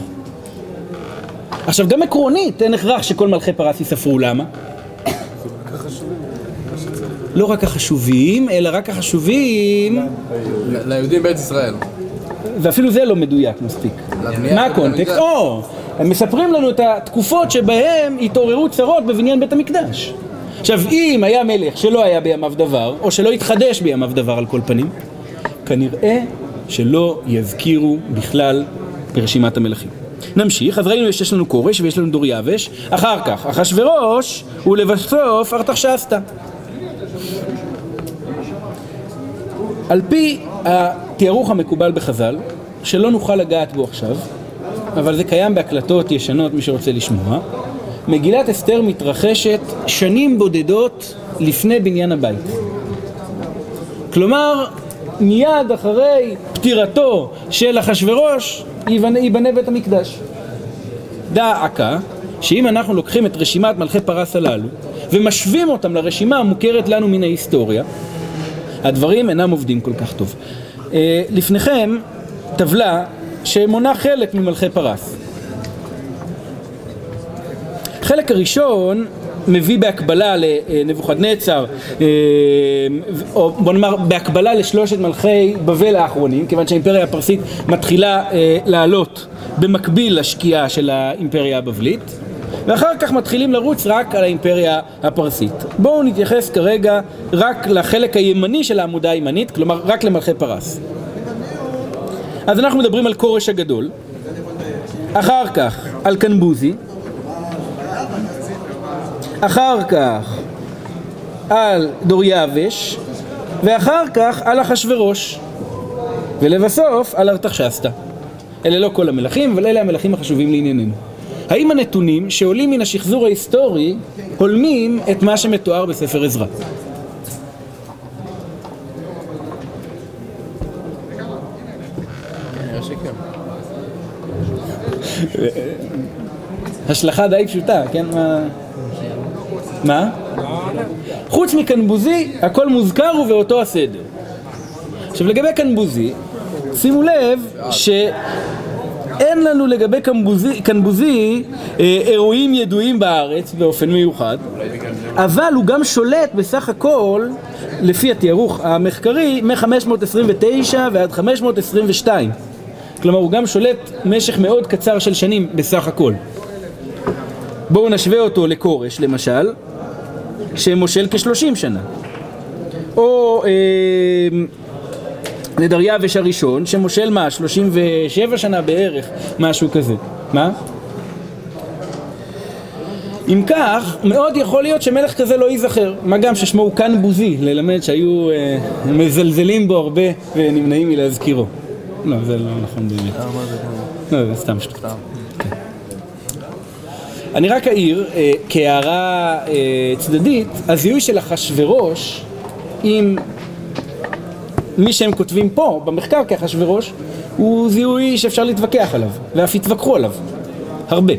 עכשיו, 1.66 1.88
גם 1.88 2.02
עקרונית, 2.02 2.62
אין 2.62 2.74
הכרח 2.74 3.02
שכל 3.02 3.28
מלכי 3.28 3.52
פרס 3.52 3.80
יספרו. 3.80 4.18
למה? 4.18 4.44
לא 7.34 7.44
רק 7.44 7.64
החשובים, 7.64 8.48
אלא 8.48 8.70
רק 8.72 8.90
החשובים, 8.90 10.06
ליהודים 10.86 11.22
בארץ 11.22 11.40
ישראל. 11.40 11.74
ואפילו 12.60 12.90
זה 12.90 13.04
לא 13.04 13.16
מדויק 13.16 13.56
מספיק. 13.62 13.92
מה 14.22 14.30
בית 14.30 14.72
הקונטקסט? 14.72 15.18
או, 15.18 15.62
הם 16.02 16.08
מספרים 16.08 16.52
לנו 16.52 16.70
את 16.70 16.80
התקופות 16.80 17.50
שבהם 17.50 18.18
התעוררו 18.20 18.68
צרות 18.68 19.06
בבניין 19.06 19.40
בית 19.40 19.52
המקדש. 19.52 20.14
עכשיו, 20.60 20.80
אם 20.90 21.24
היה 21.24 21.44
מלך 21.44 21.78
שלא 21.78 22.04
היה 22.04 22.20
בימיו 22.20 22.52
דבר, 22.56 22.94
או 23.02 23.10
שלא 23.10 23.30
התחדש 23.30 23.80
בימיו 23.80 24.10
דבר 24.14 24.32
על 24.32 24.46
כל 24.46 24.60
פנים, 24.66 24.90
כנראה 25.66 26.18
שלא 26.68 27.20
יזכירו 27.26 27.98
בכלל 28.10 28.64
ברשימת 29.12 29.56
המלכים. 29.56 29.90
נמשיך, 30.36 30.78
אז 30.78 30.86
ראינו 30.86 31.12
שיש 31.12 31.32
לנו 31.32 31.48
כורש 31.48 31.80
ויש 31.80 31.98
לנו 31.98 32.10
דוריווש, 32.10 32.70
אחר 32.90 33.16
כך 33.24 33.46
אחשורוש 33.46 34.44
ולבסוף 34.66 35.54
ארתחשסתא. 35.54 36.18
על 39.88 40.00
פי 40.08 40.40
התיארוך 40.64 41.50
המקובל 41.50 41.92
בחז"ל, 41.92 42.36
שלא 42.84 43.10
נוכל 43.10 43.36
לגעת 43.36 43.72
בו 43.72 43.84
עכשיו, 43.84 44.16
אבל 44.98 45.16
זה 45.16 45.24
קיים 45.24 45.54
בהקלטות 45.54 46.10
ישנות, 46.10 46.54
מי 46.54 46.62
שרוצה 46.62 46.92
לשמוע, 46.92 47.38
מגילת 48.08 48.48
אסתר 48.48 48.82
מתרחשת 48.82 49.60
שנים 49.86 50.38
בודדות 50.38 51.14
לפני 51.40 51.80
בניין 51.80 52.12
הבית. 52.12 52.38
כלומר, 54.12 54.66
מיד 55.20 55.72
אחרי 55.74 56.36
פטירתו 56.52 57.30
של 57.50 57.78
אחשורוש, 57.78 58.64
ייבנה, 58.88 59.18
ייבנה 59.18 59.52
בית 59.52 59.68
המקדש. 59.68 60.18
דא 61.32 61.64
עקא, 61.64 61.96
שאם 62.40 62.66
אנחנו 62.66 62.94
לוקחים 62.94 63.26
את 63.26 63.36
רשימת 63.36 63.78
מלכי 63.78 64.00
פרס 64.00 64.36
הללו 64.36 64.68
ומשווים 65.12 65.68
אותם 65.68 65.94
לרשימה 65.94 66.36
המוכרת 66.36 66.88
לנו 66.88 67.08
מן 67.08 67.22
ההיסטוריה, 67.22 67.84
הדברים 68.84 69.30
אינם 69.30 69.50
עובדים 69.50 69.80
כל 69.80 69.94
כך 69.94 70.12
טוב. 70.12 70.34
אה, 70.94 71.22
לפניכם 71.30 71.96
טבלה 72.56 73.04
שמונה 73.44 73.94
חלק 73.94 74.34
ממלכי 74.34 74.68
פרס. 74.68 75.16
החלק 78.02 78.30
הראשון 78.30 79.06
מביא 79.48 79.78
בהקבלה 79.78 80.34
לנבוכדנצר, 80.36 81.64
אה, 82.00 82.06
או 83.34 83.50
בוא 83.50 83.72
נאמר 83.72 83.96
בהקבלה 83.96 84.54
לשלושת 84.54 84.98
מלכי 84.98 85.54
בבל 85.64 85.96
האחרונים, 85.96 86.46
כיוון 86.46 86.66
שהאימפריה 86.66 87.04
הפרסית 87.04 87.40
מתחילה 87.68 88.24
אה, 88.32 88.58
לעלות 88.66 89.26
במקביל 89.58 90.18
לשקיעה 90.20 90.68
של 90.68 90.90
האימפריה 90.90 91.58
הבבלית, 91.58 92.18
ואחר 92.66 92.92
כך 93.00 93.12
מתחילים 93.12 93.52
לרוץ 93.52 93.86
רק 93.86 94.14
על 94.14 94.24
האימפריה 94.24 94.80
הפרסית. 95.02 95.52
בואו 95.78 96.02
נתייחס 96.02 96.50
כרגע 96.50 97.00
רק 97.32 97.66
לחלק 97.66 98.16
הימני 98.16 98.64
של 98.64 98.80
העמודה 98.80 99.10
הימנית, 99.10 99.50
כלומר 99.50 99.80
רק 99.84 100.04
למלכי 100.04 100.34
פרס. 100.34 100.80
אז 102.46 102.58
אנחנו 102.58 102.78
מדברים 102.78 103.06
על 103.06 103.14
כורש 103.14 103.48
הגדול, 103.48 103.90
אחר 105.12 105.44
כך 105.54 105.86
על 106.04 106.16
קנבוזי, 106.16 106.72
אחר 109.40 109.78
כך 109.88 110.38
על 111.50 111.88
דוריווש, 112.06 112.96
ואחר 113.64 114.04
כך 114.14 114.42
על 114.44 114.60
אחשורוש, 114.60 115.38
ולבסוף 116.40 117.14
על 117.14 117.30
ארתחשסתא. 117.30 117.88
אלה 118.66 118.78
לא 118.78 118.90
כל 118.92 119.08
המלכים, 119.08 119.52
אבל 119.52 119.66
אלה 119.66 119.80
המלכים 119.80 120.14
החשובים 120.14 120.52
לענייננו. 120.52 120.92
האם 121.48 121.70
הנתונים 121.70 122.30
שעולים 122.30 122.70
מן 122.70 122.80
השחזור 122.80 123.24
ההיסטורי 123.26 123.94
הולמים 124.36 125.00
את 125.10 125.22
מה 125.22 125.36
שמתואר 125.36 125.86
בספר 125.86 126.24
עזרא? 126.24 126.46
השלכה 136.88 137.28
די 137.28 137.46
פשוטה, 137.46 137.82
כן? 137.92 138.06
מה? 138.14 138.40
מה? 139.84 140.10
חוץ 141.28 141.54
מקנבוזי, 141.54 142.32
הכל 142.42 142.68
מוזכר 142.68 143.12
ובאותו 143.24 143.60
הסדר. 143.60 144.00
עכשיו 145.10 145.26
לגבי 145.26 145.52
קנבוזי, 145.56 146.12
שימו 146.74 147.02
לב 147.02 147.46
שאין 147.70 149.44
לנו 149.44 149.66
לגבי 149.66 150.00
קנבוזי, 150.00 150.60
קנבוזי 150.60 151.42
אה, 151.80 151.84
אירועים 151.84 152.54
ידועים 152.54 152.98
בארץ 152.98 153.54
באופן 153.58 153.90
מיוחד, 153.90 154.38
אבל 155.16 155.52
הוא 155.54 155.64
גם 155.64 155.84
שולט 155.84 156.30
בסך 156.34 156.68
הכל, 156.68 157.28
לפי 157.82 158.10
התיארוך 158.10 158.60
המחקרי, 158.64 159.40
מ-529 159.40 160.76
ועד 160.92 161.12
522. 161.12 162.30
כלומר, 163.02 163.18
הוא 163.18 163.30
גם 163.30 163.46
שולט 163.46 163.90
משך 164.04 164.38
מאוד 164.38 164.66
קצר 164.66 164.98
של 164.98 165.14
שנים 165.14 165.48
בסך 165.54 165.88
הכל. 165.88 166.12
בואו 167.70 167.88
נשווה 167.88 168.20
אותו 168.20 168.46
לכורש, 168.46 169.00
למשל, 169.00 169.52
שמושל 170.56 171.06
כשלושים 171.10 171.56
שנה. 171.56 171.80
או 172.96 173.42
אה, 173.44 173.50
לדריווש 175.58 176.16
הראשון, 176.16 176.66
שמושל 176.66 177.10
מה? 177.10 177.30
37 177.30 178.38
שנה 178.38 178.62
בערך, 178.62 179.08
משהו 179.38 179.70
כזה. 179.70 179.94
מה? 180.32 180.50
אם 183.28 183.42
כך, 183.46 183.96
מאוד 184.04 184.36
יכול 184.36 184.62
להיות 184.62 184.82
שמלך 184.82 185.14
כזה 185.14 185.36
לא 185.36 185.50
ייזכר. 185.50 185.94
מה 186.02 186.18
גם 186.18 186.34
ששמו 186.34 186.62
הוא 186.62 186.76
כאן 186.76 187.02
בוזי, 187.02 187.36
ללמד 187.40 187.82
שהיו 187.82 188.30
אה, 188.30 188.58
מזלזלים 188.86 189.68
בו 189.68 189.76
הרבה 189.76 190.02
ונמנעים 190.36 190.88
מלהזכירו. 190.88 191.46
לא, 192.04 192.16
זה 192.24 192.38
לא 192.38 192.50
נכון 192.62 192.88
באמת. 192.88 193.12
לא, 194.12 194.26
זה 194.26 194.34
סתם 194.34 194.60
שטות. 194.60 194.84
אני 197.34 197.48
רק 197.48 197.68
אעיר, 197.68 198.06
אה, 198.14 198.30
כהערה 198.48 199.38
אה, 199.48 199.94
צדדית, 199.98 200.48
הזיהוי 200.68 201.00
של 201.00 201.18
אחשורוש 201.18 202.22
עם 202.82 203.16
מי 204.78 204.92
שהם 204.92 205.12
כותבים 205.12 205.50
פה, 205.50 205.80
במחקר 205.84 206.24
כאחשורוש, 206.28 206.92
הוא 207.36 207.70
זיהוי 207.70 208.18
שאפשר 208.18 208.44
להתווכח 208.44 208.94
עליו, 208.94 209.10
ואף 209.34 209.54
התווכחו 209.54 209.96
עליו, 209.96 210.12
הרבה. 210.88 211.14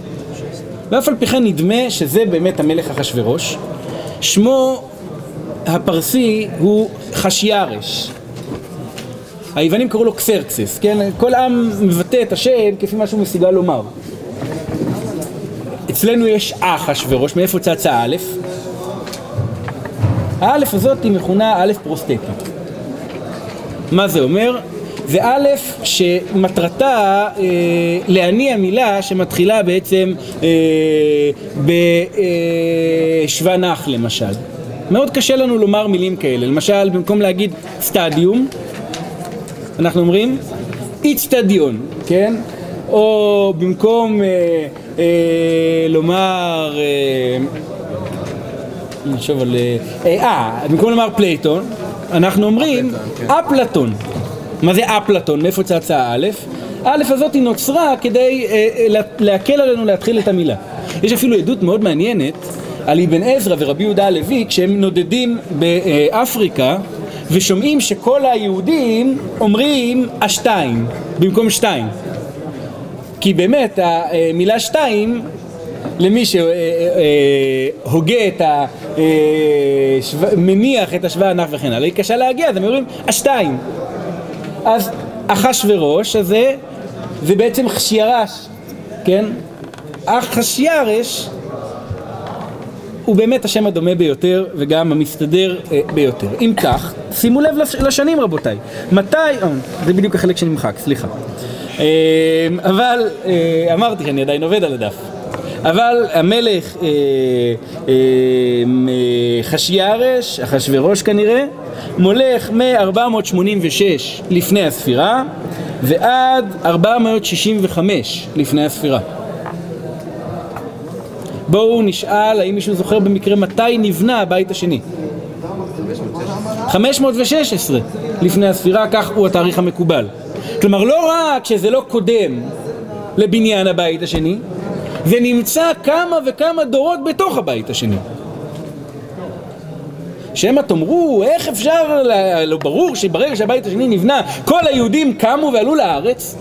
ואף 0.90 1.08
על 1.08 1.16
פי 1.20 1.28
כן 1.28 1.44
נדמה 1.44 1.90
שזה 1.90 2.24
באמת 2.32 2.60
המלך 2.60 2.90
אחשורוש. 2.90 3.58
שמו 4.22 4.84
הפרסי 5.66 6.48
הוא 6.60 6.90
חשיארש. 7.14 8.12
היוונים 9.56 9.90
קראו 9.90 10.04
לו 10.04 10.14
קסרקסס, 10.14 10.80
כן? 10.82 11.10
כל 11.18 11.36
עם 11.36 11.70
מבטא 11.82 12.22
את 12.22 12.32
השם 12.32 12.76
כפי 12.80 12.96
מה 12.96 13.08
שהוא 13.08 13.20
מסוגל 13.22 13.52
לומר. 13.52 13.82
אצלנו 15.90 16.28
יש 16.28 16.54
אחשורוש, 16.60 17.36
מאיפה 17.36 17.60
צצה 17.60 18.04
א'? 18.04 18.16
האלף 20.40 20.74
הזאת 20.74 21.04
היא 21.04 21.12
מכונה 21.12 21.54
א' 21.64 21.74
פרוסטטית. 21.84 22.20
מה 23.92 24.08
זה 24.08 24.20
אומר? 24.20 24.60
זה 25.08 25.26
א' 25.26 25.48
שמטרתה 25.84 27.28
אה, 27.38 27.44
להניע 28.08 28.58
מילה 28.58 29.02
שמתחילה 29.02 29.64
בעצם 29.64 30.14
אה, 30.44 31.30
בשווה 33.28 33.58
נח 33.58 33.88
למשל. 33.88 34.34
מאוד 34.92 35.10
קשה 35.10 35.36
לנו 35.36 35.58
לומר 35.58 35.88
מילים 35.88 36.16
כאלה. 36.16 36.48
למשל, 36.48 36.90
במקום 36.90 37.22
להגיד 37.22 37.52
סטדיום, 37.82 38.48
אנחנו 39.80 40.02
אומרים 40.02 40.38
איצטדיון, 41.04 41.78
כן? 42.08 42.36
או 42.90 43.54
במקום 43.58 44.22
אה, 44.22 44.28
אה, 45.00 45.04
לומר, 45.90 46.74
אה, 46.78 47.38
נשוב 49.06 49.42
על, 49.42 49.56
אה, 50.06 50.18
אה, 50.24 50.68
במקום 50.70 50.90
לומר 50.90 51.08
פלטון, 51.16 51.64
אנחנו 52.12 52.46
אומרים 52.46 52.92
אפלטון. 53.28 53.94
מה 54.62 54.74
זה 54.74 54.82
אפלטון? 54.98 55.42
מאיפה 55.42 55.64
צצה 55.64 55.98
האלף? 55.98 56.46
האלף 56.84 57.12
הזאת 57.12 57.34
היא 57.34 57.42
נוצרה 57.42 57.94
כדי 58.02 58.20
אה, 58.50 58.54
אה, 58.78 58.86
לה- 58.90 59.02
להקל 59.20 59.62
עלינו 59.62 59.86
להתחיל 59.86 60.20
את 60.20 60.28
המילה. 60.28 60.56
יש 61.04 61.14
אפילו 61.14 61.36
עדות 61.38 61.64
מאוד 61.64 61.84
מעניינת 61.84 62.34
על 62.86 63.00
אבן 63.02 63.24
עזרא 63.24 63.56
ורבי 63.60 63.84
יהודה 63.84 64.08
הלוי 64.08 64.46
כשהם 64.50 64.82
נודדים 64.82 65.38
באפריקה 65.60 66.78
ושומעים 67.32 67.82
שכל 67.82 68.26
היהודים 68.26 69.18
אומרים 69.40 70.10
השתיים 70.22 70.86
במקום 71.20 71.50
שתיים 71.50 71.88
כי 73.20 73.34
באמת 73.34 73.80
המילה 73.82 74.60
שתיים 74.60 75.22
למי 76.00 76.24
שהוגה 76.26 78.28
את 78.28 78.42
ה... 78.42 78.66
אה, 78.98 79.04
שו- 80.02 80.18
מניח 80.38 80.94
את 80.94 81.06
השוואה 81.06 81.30
ענף 81.30 81.48
וכן 81.52 81.72
הלאה, 81.72 81.86
היא 81.86 81.94
קשה 81.94 82.16
להגיע, 82.16 82.50
אז 82.50 82.58
הם 82.58 82.64
אומרים 82.64 82.86
השתיים. 83.08 83.58
אז 84.66 84.90
אחשורוש 85.28 86.16
הזה 86.16 86.56
זה 87.24 87.36
בעצם 87.36 87.70
חשיירש, 87.70 88.30
כן? 89.06 89.26
אחשיירש 90.06 91.30
הוא 93.06 93.16
באמת 93.16 93.46
השם 93.46 93.68
הדומה 93.68 93.96
ביותר 93.96 94.46
וגם 94.56 94.92
המסתדר 94.92 95.58
אה, 95.72 95.80
ביותר. 95.94 96.28
אם 96.42 96.54
כך, 96.64 96.94
שימו 97.12 97.42
לב 97.42 97.58
לש- 97.58 97.76
לשנים 97.76 98.20
רבותיי. 98.20 98.58
מתי, 98.92 99.18
אה, 99.18 99.32
זה 99.86 99.94
בדיוק 99.94 100.16
החלק 100.16 100.38
שנמחק, 100.38 100.74
סליחה. 100.78 101.08
אה, 101.80 101.86
אבל 102.64 103.00
אה, 103.26 103.74
אמרתי 103.74 104.04
שאני 104.04 104.22
עדיין 104.22 104.44
עובד 104.44 104.64
על 104.64 104.74
הדף. 104.74 104.94
אבל 105.64 106.06
המלך 106.14 106.76
אה, 106.82 106.88
אה, 106.88 106.90
אה, 107.88 107.94
חשיירש, 109.44 110.40
אחשורוש 110.40 111.02
כנראה, 111.02 111.46
מולך 111.98 112.50
מ-486 112.52 113.82
לפני 114.30 114.64
הספירה 114.64 115.24
ועד 115.82 116.46
465 116.66 118.28
לפני 118.36 118.66
הספירה. 118.66 119.00
בואו 121.54 121.82
נשאל 121.82 122.40
האם 122.40 122.56
מישהו 122.56 122.76
זוכר 122.76 123.00
במקרה 123.00 123.36
מתי 123.36 123.78
נבנה 123.78 124.20
הבית 124.20 124.52
השני. 124.52 124.80
516 126.68 127.80
לפני 128.22 128.48
הספירה, 128.48 128.88
כך 128.88 129.10
הוא 129.16 129.28
התאריך 129.28 129.58
המקובל. 129.58 130.08
כלומר, 130.62 130.84
לא 130.84 131.10
רק 131.10 131.46
שזה 131.46 131.70
לא 131.70 131.86
קודם 131.88 132.42
לבניין 133.18 133.68
הבית 133.68 134.02
השני, 134.02 134.38
זה 135.06 135.20
נמצא 135.22 135.72
כמה 135.84 136.18
וכמה 136.26 136.66
דורות 136.66 137.00
בתוך 137.04 137.38
הבית 137.38 137.70
השני. 137.70 137.98
שמא 140.34 140.62
תאמרו, 140.62 141.24
איך 141.24 141.48
אפשר, 141.48 142.04
לא 142.48 142.58
ברור 142.58 142.96
שברגע 142.96 143.36
שהבית 143.36 143.66
השני 143.66 143.88
נבנה, 143.88 144.22
כל 144.46 144.60
היהודים 144.66 145.14
קמו 145.14 145.52
ועלו 145.54 145.76
לארץ? 145.76 146.36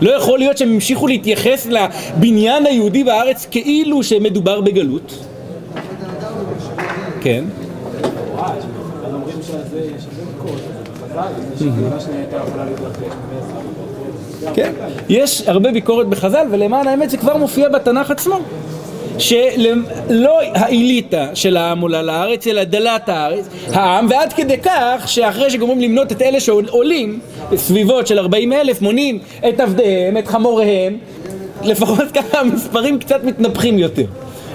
לא 0.00 0.10
יכול 0.10 0.38
להיות 0.38 0.58
שהם 0.58 0.72
המשיכו 0.72 1.06
להתייחס 1.06 1.66
לבניין 1.66 2.66
היהודי 2.66 3.04
בארץ 3.04 3.46
כאילו 3.50 4.02
שמדובר 4.02 4.60
בגלות? 4.60 5.24
כן. 7.20 7.44
כן, 14.54 14.72
יש 15.08 15.42
הרבה 15.48 15.72
ביקורת 15.72 16.06
בחז"ל, 16.08 16.46
ולמען 16.50 16.88
האמת 16.88 17.10
זה 17.10 17.16
כבר 17.16 17.36
מופיע 17.36 17.68
בתנ"ך 17.68 18.10
עצמו. 18.10 18.38
שלא 19.18 20.40
האליטה 20.54 21.26
של 21.34 21.56
העם 21.56 21.80
עולה 21.80 22.02
לארץ, 22.02 22.46
אלא 22.46 22.64
דלת 22.64 23.08
הארץ, 23.08 23.48
העם, 23.72 24.06
ועד 24.10 24.32
כדי 24.32 24.58
כך 24.62 25.04
שאחרי 25.06 25.50
שגומרים 25.50 25.80
למנות 25.80 26.12
את 26.12 26.22
אלה 26.22 26.40
שעולים, 26.40 27.20
בסביבות 27.50 28.06
של 28.06 28.18
40 28.18 28.52
אלף, 28.52 28.82
מונים 28.82 29.18
את 29.48 29.60
עבדיהם, 29.60 30.16
את 30.16 30.28
חמוריהם, 30.28 30.96
לפחות 31.62 32.10
ככה 32.14 32.40
המספרים 32.40 32.98
קצת 32.98 33.24
מתנפחים 33.24 33.78
יותר. 33.78 34.06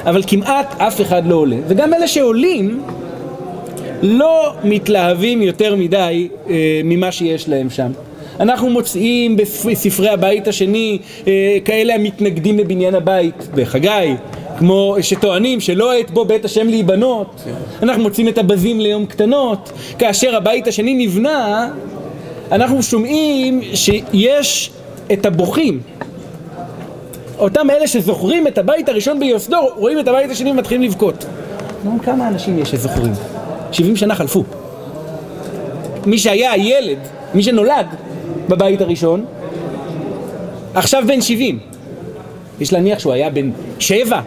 אבל 0.06 0.22
כמעט 0.28 0.82
אף 0.82 1.02
אחד 1.02 1.28
לא 1.28 1.36
עולה. 1.36 1.56
וגם 1.68 1.94
אלה 1.94 2.08
שעולים, 2.08 2.82
לא 4.02 4.54
מתלהבים 4.64 5.42
יותר 5.42 5.76
מדי 5.76 6.28
אה, 6.50 6.82
ממה 6.84 7.12
שיש 7.12 7.50
להם 7.50 7.70
שם. 7.70 7.92
אנחנו 8.40 8.70
מוצאים 8.70 9.38
בספרי 9.38 10.10
הבית 10.10 10.48
השני 10.48 10.98
אה, 11.28 11.58
כאלה 11.66 11.96
המתנגדים 11.96 12.60
לבניין 12.60 12.96
הבית 12.96 13.48
בחגי, 13.56 14.16
כמו 14.62 14.96
שטוענים 15.02 15.60
שלא 15.60 15.94
עת 15.94 16.12
בו 16.12 16.26
בית 16.26 16.46
השם 16.46 16.68
להיבנות. 16.68 17.44
אנחנו 17.84 18.04
מוצאים 18.04 18.28
את 18.28 18.38
הבזים 18.38 18.80
ליום 18.80 19.06
קטנות. 19.06 19.72
כאשר 20.00 20.36
הבית 20.36 20.68
השני 20.68 20.94
נבנה, 20.94 21.70
אנחנו 22.52 22.84
שומעים 22.84 23.62
שיש 23.74 24.72
את 25.14 25.26
הבוכים. 25.26 25.82
אותם 27.40 27.70
אלה 27.70 27.88
שזוכרים 27.88 28.48
את 28.48 28.58
הבית 28.58 28.90
הראשון 28.90 29.20
ביוסדו, 29.20 29.58
רואים 29.78 30.00
את 30.00 30.08
הבית 30.08 30.32
השני 30.32 30.52
ומתחילים 30.52 30.82
לבכות. 30.84 31.26
כמה 32.04 32.28
אנשים 32.28 32.60
יש 32.60 32.70
שזוכרים? 32.70 33.14
70 33.72 33.96
שנה 33.96 34.16
חלפו. 34.16 34.44
מי 36.06 36.18
שהיה 36.18 36.58
ילד, 36.58 37.00
מי 37.34 37.44
שנולד 37.44 37.88
בבית 38.50 38.82
הראשון, 38.82 39.26
עכשיו 40.74 41.04
בן 41.08 41.22
70. 41.22 41.60
יש 42.60 42.74
להניח 42.74 43.00
שהוא 43.00 43.14
היה 43.14 43.30
בן 43.30 43.52
7, 43.80 44.22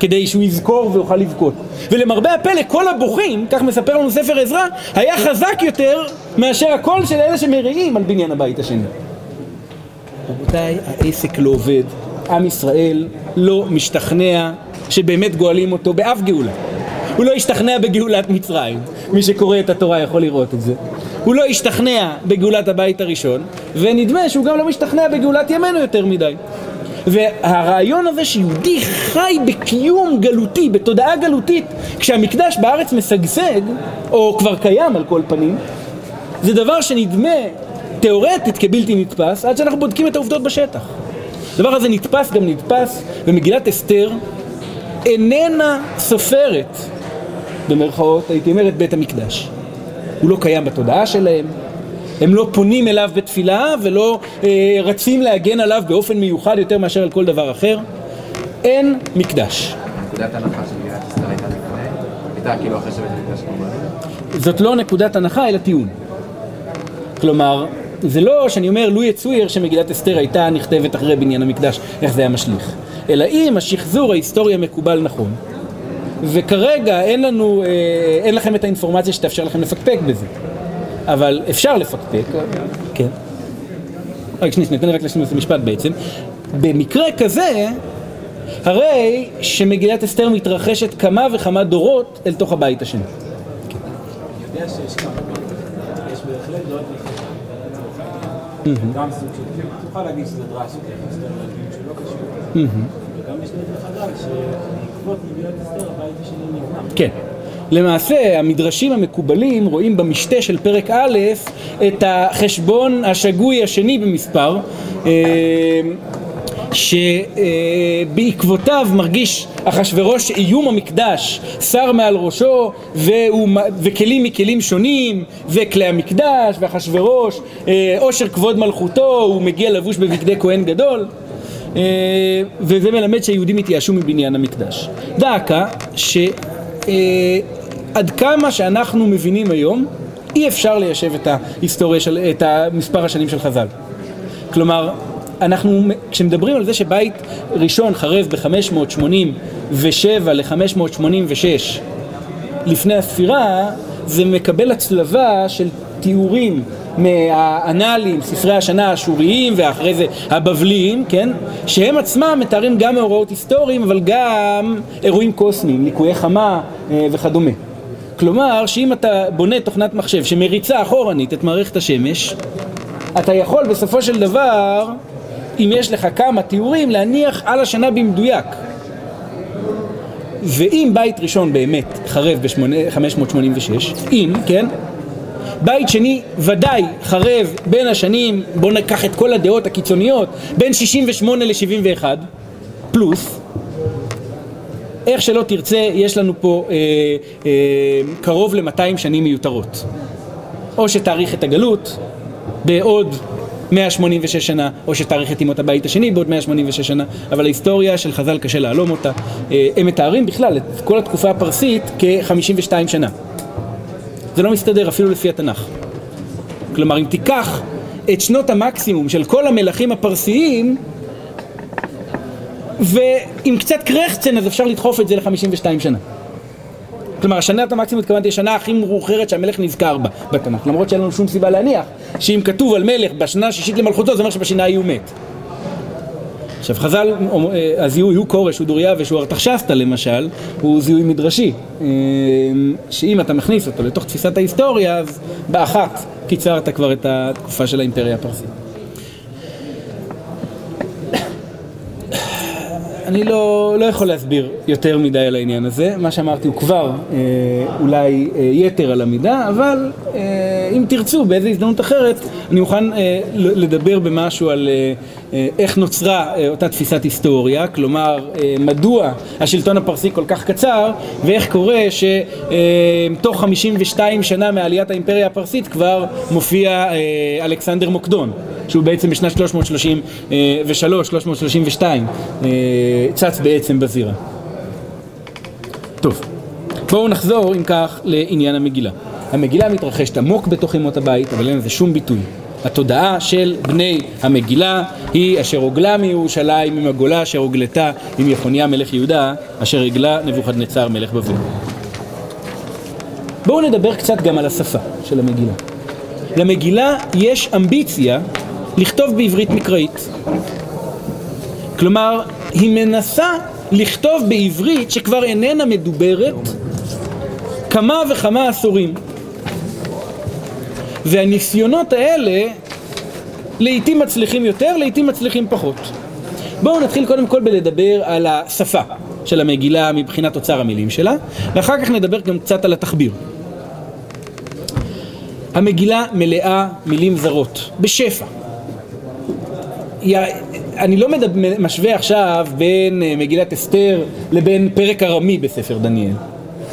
כדי 0.00 0.26
שהוא 0.26 0.42
יזכור 0.42 0.90
ויוכל 0.92 1.16
לבכות. 1.16 1.54
ולמרבה 1.90 2.34
הפלא, 2.34 2.60
כל 2.68 2.88
הבוכים, 2.88 3.46
כך 3.50 3.62
מספר 3.62 3.98
לנו 3.98 4.10
ספר 4.10 4.38
עזרא, 4.40 4.64
היה 4.94 5.16
חזק 5.18 5.62
יותר 5.62 6.02
מאשר 6.38 6.72
הקול 6.72 7.06
של 7.06 7.14
אלה 7.14 7.38
שמרעים 7.38 7.96
על 7.96 8.02
בניין 8.02 8.30
הבית 8.30 8.58
השני. 8.58 8.82
רבותיי, 10.30 10.78
העסק 11.00 11.38
לא 11.38 11.50
עובד. 11.50 11.82
עם 12.30 12.46
ישראל 12.46 13.06
לא 13.36 13.66
משתכנע 13.70 14.52
שבאמת 14.90 15.36
גואלים 15.36 15.72
אותו 15.72 15.94
באף 15.94 16.20
גאולה. 16.20 16.52
הוא 17.16 17.24
לא 17.24 17.32
השתכנע 17.32 17.78
בגאולת 17.78 18.30
מצרים, 18.30 18.80
מי 19.12 19.22
שקורא 19.22 19.60
את 19.60 19.70
התורה 19.70 20.00
יכול 20.00 20.22
לראות 20.22 20.54
את 20.54 20.60
זה. 20.60 20.74
הוא 21.24 21.34
לא 21.34 21.44
השתכנע 21.44 22.12
בגאולת 22.26 22.68
הבית 22.68 23.00
הראשון, 23.00 23.42
ונדמה 23.74 24.28
שהוא 24.28 24.44
גם 24.44 24.58
לא 24.58 24.68
משתכנע 24.68 25.08
בגאולת 25.08 25.50
ימינו 25.50 25.78
יותר 25.78 26.06
מדי. 26.06 26.34
והרעיון 27.06 28.06
הזה 28.06 28.24
שיהודי 28.24 28.80
חי 28.80 29.38
בקיום 29.46 30.20
גלותי, 30.20 30.70
בתודעה 30.70 31.16
גלותית, 31.16 31.64
כשהמקדש 31.98 32.56
בארץ 32.60 32.92
משגשג, 32.92 33.60
או 34.10 34.36
כבר 34.38 34.56
קיים 34.56 34.96
על 34.96 35.04
כל 35.08 35.22
פנים, 35.28 35.56
זה 36.42 36.54
דבר 36.54 36.80
שנדמה 36.80 37.28
תיאורטית 38.00 38.58
כבלתי 38.58 38.94
נתפס, 38.94 39.44
עד 39.44 39.56
שאנחנו 39.56 39.78
בודקים 39.78 40.06
את 40.06 40.16
העובדות 40.16 40.42
בשטח. 40.42 40.80
הדבר 41.54 41.74
הזה 41.74 41.88
נתפס 41.88 42.32
גם 42.32 42.48
נתפס, 42.48 43.02
ומגילת 43.24 43.68
אסתר 43.68 44.10
איננה 45.06 45.82
סופרת, 45.98 46.76
במרכאות, 47.68 48.30
הייתי 48.30 48.50
אומר, 48.50 48.68
את 48.68 48.76
בית 48.76 48.92
המקדש. 48.92 49.48
הוא 50.20 50.30
לא 50.30 50.36
קיים 50.40 50.64
בתודעה 50.64 51.06
שלהם, 51.06 51.46
הם 52.20 52.34
לא 52.34 52.48
פונים 52.52 52.88
אליו 52.88 53.10
בתפילה 53.14 53.74
ולא 53.82 54.20
אה, 54.44 54.78
רצים 54.84 55.22
להגן 55.22 55.60
עליו 55.60 55.82
באופן 55.88 56.16
מיוחד 56.16 56.58
יותר 56.58 56.78
מאשר 56.78 57.02
על 57.02 57.10
כל 57.10 57.24
דבר 57.24 57.50
אחר. 57.50 57.78
אין 58.64 58.98
מקדש. 59.16 59.74
נקודת 60.06 60.34
הנחה 60.34 60.62
של 60.70 60.74
מדינת 60.80 61.04
ישראל 61.08 61.28
הייתה 61.28 61.46
לפני, 61.46 61.88
הייתה 62.34 62.56
כאילו 62.60 62.78
אחרי 62.78 62.92
שבית 62.92 63.10
המקדש 63.10 63.44
קורבן. 63.46 64.40
זאת 64.40 64.60
לא 64.60 64.76
נקודת 64.76 65.16
הנחה 65.16 65.48
אלא 65.48 65.58
טיעון. 65.58 65.88
כלומר, 67.20 67.66
זה 68.02 68.20
לא 68.20 68.48
שאני 68.48 68.68
אומר 68.68 68.88
לו 68.88 69.02
יצויר 69.02 69.48
שמגילת 69.48 69.90
אסתר 69.90 70.18
הייתה 70.18 70.50
נכתבת 70.50 70.96
אחרי 70.96 71.16
בניין 71.16 71.42
המקדש, 71.42 71.80
איך 72.02 72.12
זה 72.12 72.20
היה 72.20 72.28
משליך. 72.28 72.72
אלא 73.08 73.24
אם 73.24 73.56
השחזור 73.56 74.12
ההיסטורי 74.12 74.54
המקובל 74.54 75.00
נכון, 75.00 75.30
וכרגע 76.24 77.02
אין 77.02 77.22
לנו, 77.22 77.62
אה, 77.66 77.68
אין 78.22 78.34
לכם 78.34 78.54
את 78.54 78.64
האינפורמציה 78.64 79.12
שתאפשר 79.12 79.44
לכם 79.44 79.60
לפקפק 79.60 79.98
בזה. 80.06 80.26
אבל 81.06 81.42
אפשר 81.50 81.76
לפקפק, 81.76 82.22
כן. 82.94 83.08
רק 84.42 84.52
שנייה, 84.52 84.70
ניתן 84.70 84.86
לי 84.86 84.92
רק 84.92 85.02
להשלים 85.02 85.24
את 85.24 85.32
המשפט 85.32 85.60
בעצם. 85.60 85.92
במקרה 86.60 87.04
כזה, 87.18 87.68
הרי 88.64 89.28
שמגילת 89.40 90.04
אסתר 90.04 90.28
מתרחשת 90.28 90.94
כמה 90.98 91.26
וכמה 91.34 91.64
דורות 91.64 92.20
אל 92.26 92.34
תוך 92.34 92.52
הבית 92.52 92.82
השני. 92.82 93.02
גם 98.94 99.10
סוג 99.12 99.28
של, 99.36 99.62
תוכל 99.88 100.02
להגיד 100.02 100.26
שזה 100.26 100.42
דרש, 100.52 100.70
שלא 101.72 101.92
קשור, 101.92 102.18
וגם 102.54 103.42
יש 103.42 103.50
דעות 103.50 103.66
מחלקות 103.78 104.10
שבעקבות 104.20 105.18
מגילת 105.32 105.54
אסתר 105.62 105.90
הבית 105.90 106.14
השני 106.22 106.36
נבנה. 106.52 106.78
כן. 106.96 107.08
למעשה, 107.70 108.38
המדרשים 108.38 108.92
המקובלים 108.92 109.66
רואים 109.66 109.96
במשתה 109.96 110.42
של 110.42 110.58
פרק 110.58 110.90
א' 110.90 111.18
את 111.86 112.04
החשבון 112.06 113.04
השגוי 113.04 113.62
השני 113.62 113.98
במספר, 113.98 114.58
אה, 115.06 115.80
שבעקבותיו 116.72 118.86
מרגיש 118.94 119.46
אחשורוש 119.64 120.30
איום 120.30 120.68
המקדש 120.68 121.40
שר 121.60 121.92
מעל 121.92 122.16
ראשו 122.16 122.72
והוא, 122.94 123.48
וכלים 123.78 124.22
מכלים 124.22 124.60
שונים 124.60 125.24
וכלי 125.48 125.84
המקדש 125.84 126.56
ואחשורוש 126.60 127.40
אה, 127.68 127.96
עושר 127.98 128.28
כבוד 128.28 128.58
מלכותו 128.58 129.22
הוא 129.22 129.42
מגיע 129.42 129.70
לבוש 129.70 129.96
בבגדי 129.96 130.34
כהן 130.40 130.64
גדול 130.64 131.06
אה, 131.76 131.82
וזה 132.60 132.90
מלמד 132.90 133.22
שהיהודים 133.22 133.56
התייאשו 133.56 133.92
מבניין 133.92 134.34
המקדש. 134.34 134.88
דעקה 135.18 135.66
שעד 136.86 138.10
כמה 138.10 138.50
שאנחנו 138.50 139.06
מבינים 139.06 139.50
היום 139.50 139.86
אי 140.36 140.48
אפשר 140.48 140.78
ליישב 140.78 141.14
את 141.14 141.26
ההיסטוריה 141.26 142.00
של, 142.00 142.18
את 142.30 142.42
מספר 142.72 143.04
השנים 143.04 143.28
של 143.28 143.38
חז"ל. 143.38 143.66
כלומר, 144.52 144.90
אנחנו, 145.40 145.82
כשמדברים 146.10 146.56
על 146.56 146.64
זה 146.64 146.74
שבית 146.74 147.12
ראשון 147.52 147.94
חרב 147.94 148.26
ב-587 148.26 150.30
ל-586 150.32 151.80
לפני 152.66 152.94
הספירה, 152.94 153.70
זה 154.06 154.24
מקבל 154.24 154.70
הצלבה 154.70 155.48
של 155.48 155.68
תיאורים 156.00 156.62
מהאנאלים, 156.98 158.22
ספרי 158.22 158.56
השנה 158.56 158.90
האשוריים 158.90 159.52
ואחרי 159.56 159.94
זה 159.94 160.06
הבבליים, 160.30 161.04
כן? 161.08 161.30
שהם 161.66 161.98
עצמם 161.98 162.38
מתארים 162.40 162.78
גם 162.78 162.94
מאורעות 162.94 163.30
היסטוריים 163.30 163.82
אבל 163.82 164.00
גם 164.04 164.76
אירועים 165.02 165.32
קוסמיים, 165.32 165.84
ליקויי 165.84 166.14
חמה 166.14 166.60
אה, 166.90 167.06
וכדומה. 167.12 167.50
כלומר, 168.18 168.66
שאם 168.66 168.92
אתה 168.92 169.24
בונה 169.36 169.60
תוכנת 169.60 169.94
מחשב 169.94 170.24
שמריצה 170.24 170.82
אחורנית 170.82 171.32
את 171.32 171.44
מערכת 171.44 171.76
השמש, 171.76 172.34
אתה 173.18 173.34
יכול 173.34 173.66
בסופו 173.66 174.02
של 174.02 174.20
דבר, 174.20 174.88
אם 175.58 175.70
יש 175.74 175.92
לך 175.92 176.06
כמה 176.16 176.42
תיאורים, 176.42 176.90
להניח 176.90 177.42
על 177.44 177.60
השנה 177.60 177.90
במדויק. 177.90 178.44
ואם 180.42 180.90
בית 180.94 181.20
ראשון 181.20 181.52
באמת 181.52 181.98
חרב 182.06 182.38
ב-586, 182.42 184.12
אם, 184.12 184.32
כן, 184.46 184.66
בית 185.62 185.88
שני 185.88 186.22
ודאי 186.38 186.82
חרב 187.02 187.54
בין 187.66 187.86
השנים, 187.86 188.42
בואו 188.54 188.72
ניקח 188.72 189.04
את 189.04 189.14
כל 189.14 189.32
הדעות 189.32 189.66
הקיצוניות, 189.66 190.28
בין 190.56 190.72
68 190.72 191.44
ל-71, 191.44 192.04
פלוס, 192.92 193.40
איך 195.06 195.22
שלא 195.22 195.42
תרצה, 195.42 195.76
יש 195.76 196.18
לנו 196.18 196.32
פה 196.40 196.64
אה, 196.70 196.76
אה, 197.46 197.50
קרוב 198.20 198.54
ל-200 198.54 198.96
שנים 198.96 199.24
מיותרות. 199.24 199.84
או 200.78 200.88
שתאריך 200.88 201.34
את 201.34 201.44
הגלות 201.44 201.98
בעוד 202.64 203.16
186 203.72 204.36
שנה, 204.46 204.70
או 204.86 204.94
שתאריך 204.94 205.32
את 205.32 205.40
ימות 205.40 205.58
הבית 205.58 205.84
השני 205.84 206.10
בעוד 206.10 206.28
186 206.28 206.80
שנה, 206.80 207.04
אבל 207.32 207.44
ההיסטוריה 207.44 207.98
של 207.98 208.12
חז"ל 208.12 208.38
קשה 208.38 208.58
להלום 208.58 208.90
אותה. 208.90 209.12
אה, 209.50 209.68
הם 209.76 209.86
מתארים 209.86 210.26
בכלל 210.26 210.56
את 210.56 210.80
כל 210.84 210.98
התקופה 210.98 211.30
הפרסית 211.30 211.82
כ-52 211.98 212.72
שנה. 212.86 213.08
זה 214.36 214.42
לא 214.42 214.50
מסתדר 214.50 214.88
אפילו 214.88 215.10
לפי 215.10 215.28
התנ"ך. 215.28 215.64
כלומר, 216.74 216.98
אם 216.98 217.04
תיקח 217.04 217.62
את 218.12 218.20
שנות 218.20 218.50
המקסימום 218.50 219.08
של 219.08 219.24
כל 219.24 219.46
המלכים 219.46 219.92
הפרסיים, 219.92 220.76
ועם 222.80 223.58
קצת 223.58 223.82
קרחצן 223.84 224.36
אז 224.36 224.46
אפשר 224.46 224.64
לדחוף 224.64 225.00
את 225.00 225.08
זה 225.08 225.16
ל-52 225.16 225.80
שנה. 225.80 225.98
כלומר, 227.20 227.40
שנת 227.40 227.72
המקסימום 227.72 228.00
התכוונתי 228.00 228.28
השנה 228.28 228.54
הכי 228.54 228.72
מאוחרת 228.72 229.28
שהמלך 229.28 229.60
נזכר 229.60 229.98
בה 229.98 230.08
בתנ"ך, 230.32 230.66
למרות 230.66 230.88
שאין 230.88 231.00
לנו 231.00 231.12
שום 231.12 231.28
סיבה 231.28 231.50
להניח 231.50 231.84
שאם 232.20 232.40
כתוב 232.44 232.74
על 232.74 232.82
מלך 232.84 233.12
בשנה 233.12 233.46
השישית 233.46 233.78
למלכותו, 233.78 234.16
זה 234.16 234.22
אומר 234.22 234.30
שבשנה 234.30 234.62
ההיא 234.62 234.76
הוא 234.76 234.84
מת. 234.84 235.10
עכשיו 236.58 236.76
חז"ל, 236.76 237.12
אה, 237.52 237.84
הזיהוי 237.84 238.14
הוא 238.14 238.26
כורש, 238.28 238.58
הוא 238.58 238.66
דוריה 238.66 238.94
ושהוא 238.98 239.20
ארתחשסתא 239.20 239.72
למשל, 239.72 240.28
הוא 240.60 240.82
זיהוי 240.82 241.02
מדרשי, 241.02 241.52
אה, 241.80 241.86
שאם 242.90 243.20
אתה 243.20 243.32
מכניס 243.32 243.66
אותו 243.66 243.82
לתוך 243.82 244.04
תפיסת 244.04 244.36
ההיסטוריה, 244.36 244.98
אז 244.98 245.20
באחת 245.48 246.04
קיצרת 246.26 246.68
כבר 246.68 246.92
את 246.92 247.06
התקופה 247.08 247.66
של 247.66 247.80
האימפריה 247.80 248.14
הפרסית. 248.14 248.65
אני 253.06 253.24
לא, 253.24 253.76
לא 253.78 253.84
יכול 253.84 254.06
להסביר 254.06 254.50
יותר 254.68 254.98
מדי 254.98 255.18
על 255.18 255.34
העניין 255.34 255.64
הזה, 255.64 255.94
מה 255.98 256.10
שאמרתי 256.10 256.48
הוא 256.48 256.56
כבר 256.56 256.90
אה, 257.12 257.16
אולי 257.80 258.28
אה, 258.36 258.40
יתר 258.42 258.92
על 258.92 259.00
המידה, 259.00 259.48
אבל 259.48 259.92
אה, 260.14 260.70
אם 260.76 260.84
תרצו 260.88 261.24
באיזו 261.24 261.48
הזדמנות 261.48 261.80
אחרת 261.80 262.16
אני 262.50 262.60
מוכן 262.60 262.92
אה, 262.92 263.20
לדבר 263.34 263.98
במשהו 263.98 264.50
על 264.50 264.68
אה, 264.68 264.92
אה, 265.32 265.48
איך 265.58 265.78
נוצרה 265.78 266.34
אה, 266.36 266.48
אותה 266.48 266.68
תפיסת 266.68 267.02
היסטוריה, 267.04 267.66
כלומר 267.66 268.18
אה, 268.42 268.54
מדוע 268.58 269.12
השלטון 269.40 269.76
הפרסי 269.76 270.10
כל 270.12 270.24
כך 270.28 270.44
קצר 270.44 270.90
ואיך 271.24 271.52
קורה 271.52 271.80
שתוך 271.90 273.36
אה, 273.36 273.40
52 273.40 274.22
שנה 274.22 274.50
מעליית 274.50 274.90
האימפריה 274.90 275.26
הפרסית 275.26 275.68
כבר 275.68 276.04
מופיע 276.30 276.70
אה, 276.70 277.44
אלכסנדר 277.44 277.90
מוקדון 277.90 278.30
שהוא 278.68 278.84
בעצם 278.84 279.10
בשנת 279.10 279.38
333, 279.38 281.08
332 281.08 282.06
אה, 282.44 282.48
צץ 283.14 283.40
בעצם 283.40 283.80
בזירה. 283.80 284.12
טוב, 286.00 286.20
בואו 286.90 287.08
נחזור 287.08 287.54
אם 287.54 287.64
כך 287.64 288.00
לעניין 288.04 288.54
המגילה. 288.54 288.90
המגילה 289.32 289.68
מתרחשת 289.68 290.18
עמוק 290.18 290.46
בתוך 290.46 290.74
ימות 290.74 290.96
הבית, 290.96 291.32
אבל 291.32 291.48
אין 291.48 291.58
לזה 291.58 291.70
שום 291.70 291.92
ביטוי. 291.92 292.18
התודעה 292.64 293.20
של 293.20 293.56
בני 293.62 294.00
המגילה 294.22 294.82
היא 295.12 295.40
אשר 295.40 295.58
הוגלה 295.58 295.96
מירושלים 295.96 296.78
עם 296.78 296.86
הגולה 296.86 297.22
אשר 297.22 297.38
הוגלתה 297.38 297.90
עם 298.18 298.30
יחוניה 298.30 298.66
מלך 298.66 298.94
יהודה 298.94 299.34
אשר 299.58 299.82
הגלה 299.82 300.18
נבוכדנצר 300.24 300.88
מלך 300.88 301.12
בבל. 301.12 301.34
בואו 303.46 303.60
נדבר 303.60 303.94
קצת 303.94 304.22
גם 304.22 304.38
על 304.38 304.46
השפה 304.46 304.78
של 305.04 305.20
המגילה. 305.20 305.52
למגילה 306.36 306.96
יש 307.14 307.48
אמביציה 307.56 308.20
לכתוב 308.76 309.16
בעברית 309.16 309.50
מקראית. 309.50 310.08
כלומר, 311.78 312.22
היא 312.52 312.70
מנסה 312.70 313.28
לכתוב 313.72 314.22
בעברית 314.28 314.90
שכבר 314.90 315.24
איננה 315.24 315.64
מדוברת 315.64 316.34
כמה 317.70 318.02
וכמה 318.10 318.48
עשורים. 318.48 318.94
והניסיונות 321.04 321.92
האלה 321.92 322.52
לעיתים 323.60 323.98
מצליחים 323.98 324.44
יותר, 324.44 324.76
לעיתים 324.76 325.06
מצליחים 325.06 325.46
פחות. 325.50 325.92
בואו 326.62 326.80
נתחיל 326.80 327.06
קודם 327.06 327.26
כל 327.26 327.40
בלדבר 327.40 328.02
על 328.04 328.26
השפה 328.26 328.80
של 329.24 329.40
המגילה 329.40 329.92
מבחינת 329.92 330.36
אוצר 330.36 330.60
המילים 330.60 330.90
שלה, 330.90 331.14
ואחר 331.54 331.80
כך 331.82 331.90
נדבר 331.90 332.20
גם 332.20 332.38
קצת 332.38 332.64
על 332.64 332.72
התחביר. 332.72 333.12
המגילה 335.54 336.04
מלאה 336.12 336.68
מילים 336.86 337.16
זרות, 337.16 337.70
בשפע. 337.80 338.24
אני 340.78 340.96
לא 340.96 341.08
משווה 341.58 341.94
עכשיו 341.94 342.46
בין 342.56 343.02
אה, 343.02 343.14
מגילת 343.16 343.52
אסתר 343.52 344.04
לבין 344.32 344.68
פרק 344.74 345.02
ארמי 345.02 345.38
בספר 345.38 345.78
דניאל, 345.78 346.12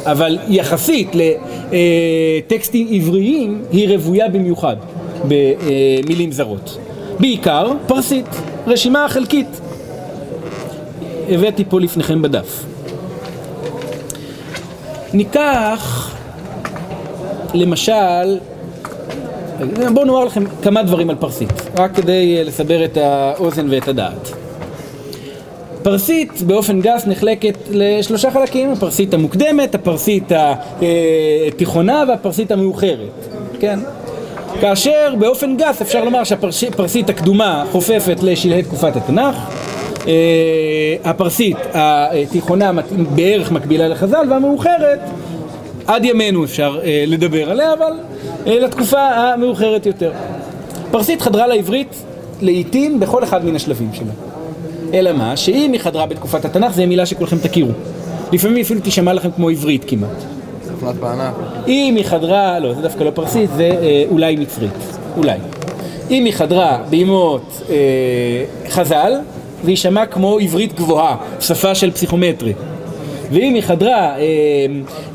אבל 0.04 0.38
יחסית 0.48 1.08
לטקסטים 1.14 2.88
עבריים 2.90 3.62
היא 3.72 3.88
רוויה 3.88 4.28
במיוחד 4.28 4.76
במילים 5.24 6.32
זרות. 6.32 6.78
בעיקר 7.20 7.72
פרסית, 7.86 8.26
רשימה 8.66 9.06
חלקית. 9.08 9.60
הבאתי 11.30 11.64
פה 11.68 11.80
לפניכם 11.80 12.22
בדף. 12.22 12.64
ניקח 15.12 16.14
למשל 17.54 18.38
בואו 19.94 20.04
נאמר 20.04 20.24
לכם 20.24 20.44
כמה 20.62 20.82
דברים 20.82 21.10
על 21.10 21.16
פרסית, 21.16 21.52
רק 21.78 21.94
כדי 21.96 22.36
אה, 22.38 22.42
לסבר 22.44 22.84
את 22.84 22.96
האוזן 22.96 23.66
ואת 23.70 23.88
הדעת. 23.88 24.30
פרסית 25.82 26.42
באופן 26.42 26.80
גס 26.80 27.06
נחלקת 27.06 27.58
לשלושה 27.70 28.30
חלקים, 28.30 28.72
הפרסית 28.72 29.14
המוקדמת, 29.14 29.74
הפרסית 29.74 30.32
התיכונה 31.48 32.04
והפרסית 32.08 32.50
המאוחרת, 32.50 33.26
כן? 33.60 33.78
כאשר 34.60 35.14
באופן 35.18 35.56
גס 35.56 35.82
אפשר 35.82 36.04
לומר 36.04 36.24
שהפרסית 36.24 37.10
הקדומה 37.10 37.64
חופפת 37.72 38.22
לשלהי 38.22 38.62
תקופת 38.62 38.96
התנ"ך, 38.96 39.36
אה, 40.06 40.96
הפרסית 41.04 41.56
התיכונה 41.72 42.70
בערך 43.14 43.52
מקבילה 43.52 43.88
לחז"ל 43.88 44.26
והמאוחרת 44.30 45.00
עד 45.86 46.04
ימינו 46.04 46.44
אפשר 46.44 46.78
אה, 46.84 47.04
לדבר 47.06 47.50
עליה, 47.50 47.72
אבל 47.72 47.92
אה, 47.92 48.13
לתקופה 48.46 49.00
המאוחרת 49.00 49.86
יותר. 49.86 50.12
פרסית 50.90 51.22
חדרה 51.22 51.46
לעברית 51.46 51.94
לעיתים 52.40 53.00
בכל 53.00 53.24
אחד 53.24 53.44
מן 53.44 53.56
השלבים 53.56 53.90
שלה. 53.92 54.12
אלא 54.94 55.12
מה? 55.12 55.36
שאם 55.36 55.72
היא 55.72 55.80
חדרה 55.80 56.06
בתקופת 56.06 56.44
התנ"ך, 56.44 56.72
זו 56.72 56.86
מילה 56.86 57.06
שכולכם 57.06 57.38
תכירו. 57.38 57.70
לפעמים 58.32 58.60
אפילו 58.60 58.80
תשמע 58.84 59.12
לכם 59.12 59.30
כמו 59.30 59.48
עברית 59.48 59.84
כמעט. 59.86 60.24
אם 61.68 61.94
היא 61.96 62.04
חדרה, 62.04 62.58
לא, 62.58 62.74
זה 62.74 62.82
דווקא 62.82 63.04
לא 63.04 63.10
פרסית, 63.10 63.50
זה 63.56 63.70
אה, 63.82 64.04
אולי 64.10 64.36
מצרית. 64.36 64.70
אולי. 65.16 65.38
אם 66.10 66.24
היא 66.24 66.32
חדרה 66.32 66.78
בימות 66.90 67.62
אה, 67.70 67.74
חז"ל, 68.70 69.12
זה 69.64 69.70
יישמע 69.70 70.06
כמו 70.06 70.38
עברית 70.38 70.72
גבוהה, 70.72 71.16
שפה 71.40 71.74
של 71.74 71.90
פסיכומטרי. 71.90 72.52
ואם 73.30 73.54
היא 73.54 73.62
חדרה 73.62 74.16
אה, 74.16 74.20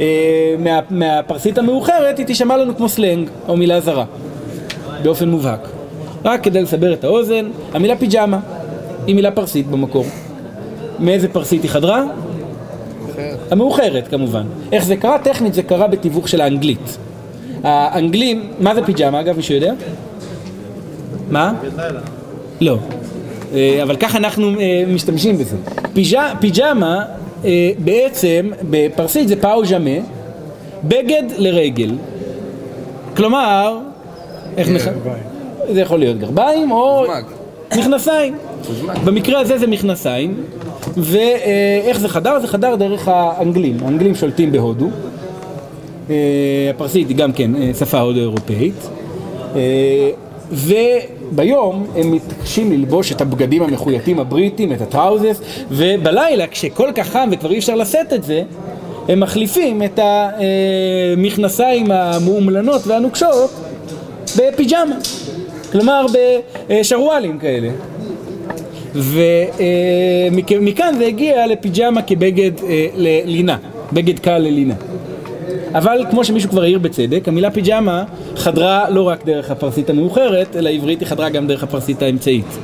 אה, 0.01 0.55
מה, 0.59 0.79
מהפרסית 0.89 1.57
המאוחרת, 1.57 2.17
היא 2.17 2.25
תישמע 2.25 2.57
לנו 2.57 2.77
כמו 2.77 2.89
סלנג 2.89 3.29
או 3.47 3.57
מילה 3.57 3.79
זרה, 3.79 4.05
באופן 5.03 5.29
מובהק. 5.29 5.67
רק 6.25 6.43
כדי 6.43 6.61
לסבר 6.61 6.93
את 6.93 7.03
האוזן, 7.03 7.45
המילה 7.73 7.95
פיג'מה 7.95 8.39
היא 9.07 9.15
מילה 9.15 9.31
פרסית 9.31 9.67
במקור. 9.67 10.05
מאיזה 10.99 11.27
פרסית 11.27 11.63
היא 11.63 11.71
חדרה? 11.71 12.03
המאוחרת 13.51 14.07
כמובן. 14.07 14.43
איך 14.71 14.85
זה 14.85 14.95
קרה? 14.95 15.17
טכנית 15.19 15.53
זה 15.53 15.63
קרה 15.63 15.87
בתיווך 15.87 16.27
של 16.27 16.41
האנגלית. 16.41 16.97
האנגלים, 17.63 18.51
מה 18.59 18.75
זה 18.75 18.85
פיג'מה 18.85 19.19
אגב, 19.19 19.35
מישהו 19.35 19.55
יודע? 19.55 19.73
מה? 21.29 21.53
לא. 22.61 22.77
אה, 23.53 23.79
אבל 23.83 23.95
ככה 23.95 24.17
אנחנו 24.17 24.59
אה, 24.59 24.83
משתמשים 24.87 25.37
בזה. 25.37 25.57
פיג'מה 26.39 27.03
בעצם 27.79 28.49
בפרסית 28.69 29.27
זה 29.27 29.35
פאו 29.41 29.65
ז'מה, 29.65 29.99
בגד 30.83 31.23
לרגל. 31.37 31.91
כלומר, 33.15 33.79
איך 34.57 34.69
נח... 34.69 34.87
זה 35.73 35.81
יכול 35.81 35.99
להיות 35.99 36.19
גרביים 36.19 36.71
או. 36.71 37.05
מכנסיים. 37.77 38.35
במקרה 39.05 39.39
הזה 39.39 39.57
זה 39.57 39.67
מכנסיים, 39.67 40.43
ואיך 40.97 41.99
זה 41.99 42.09
חדר? 42.09 42.39
זה 42.39 42.47
חדר 42.47 42.75
דרך 42.75 43.07
האנגלים. 43.07 43.77
האנגלים 43.85 44.15
שולטים 44.15 44.51
בהודו. 44.51 44.87
אה, 46.09 46.15
הפרסית 46.69 47.09
היא 47.09 47.17
גם 47.17 47.31
כן 47.31 47.55
אה, 47.55 47.71
שפה 47.79 47.99
הודו-אירופאית. 47.99 48.89
וביום 50.51 51.87
הם 51.95 52.11
מתקשים 52.11 52.71
ללבוש 52.71 53.11
את 53.11 53.21
הבגדים 53.21 53.63
המחויטים 53.63 54.19
הבריטים, 54.19 54.73
את 54.73 54.81
הטראוזס, 54.81 55.41
ובלילה 55.71 56.47
כשכל 56.47 56.89
כך 56.95 57.07
חם 57.07 57.29
וכבר 57.31 57.51
אי 57.51 57.57
אפשר 57.57 57.75
לשאת 57.75 58.13
את 58.13 58.23
זה, 58.23 58.43
הם 59.07 59.19
מחליפים 59.19 59.83
את 59.83 59.99
המכנסיים 60.03 61.91
המאומלנות 61.91 62.87
והנוקשות 62.87 63.51
בפיג'מה, 64.37 64.95
כלומר 65.71 66.05
בשרוואלים 66.69 67.39
כאלה. 67.39 67.69
ומכאן 68.95 70.95
זה 70.97 71.05
הגיע 71.05 71.47
לפיג'מה 71.47 72.01
כבגד 72.01 72.51
אה, 72.63 72.87
ללינה, 72.95 73.57
בגד 73.93 74.19
קל 74.19 74.37
ללינה. 74.37 74.73
אבל 75.73 76.05
כמו 76.11 76.23
שמישהו 76.23 76.49
כבר 76.49 76.61
העיר 76.61 76.79
בצדק, 76.79 77.27
המילה 77.27 77.51
פיג'מה 77.51 78.03
חדרה 78.35 78.89
לא 78.89 79.07
רק 79.07 79.25
דרך 79.25 79.51
הפרסית 79.51 79.89
המאוחרת, 79.89 80.55
אלא 80.55 80.69
עברית 80.69 80.99
היא 80.99 81.07
חדרה 81.07 81.29
גם 81.29 81.47
דרך 81.47 81.63
הפרסית 81.63 82.01
האמצעית. 82.01 82.57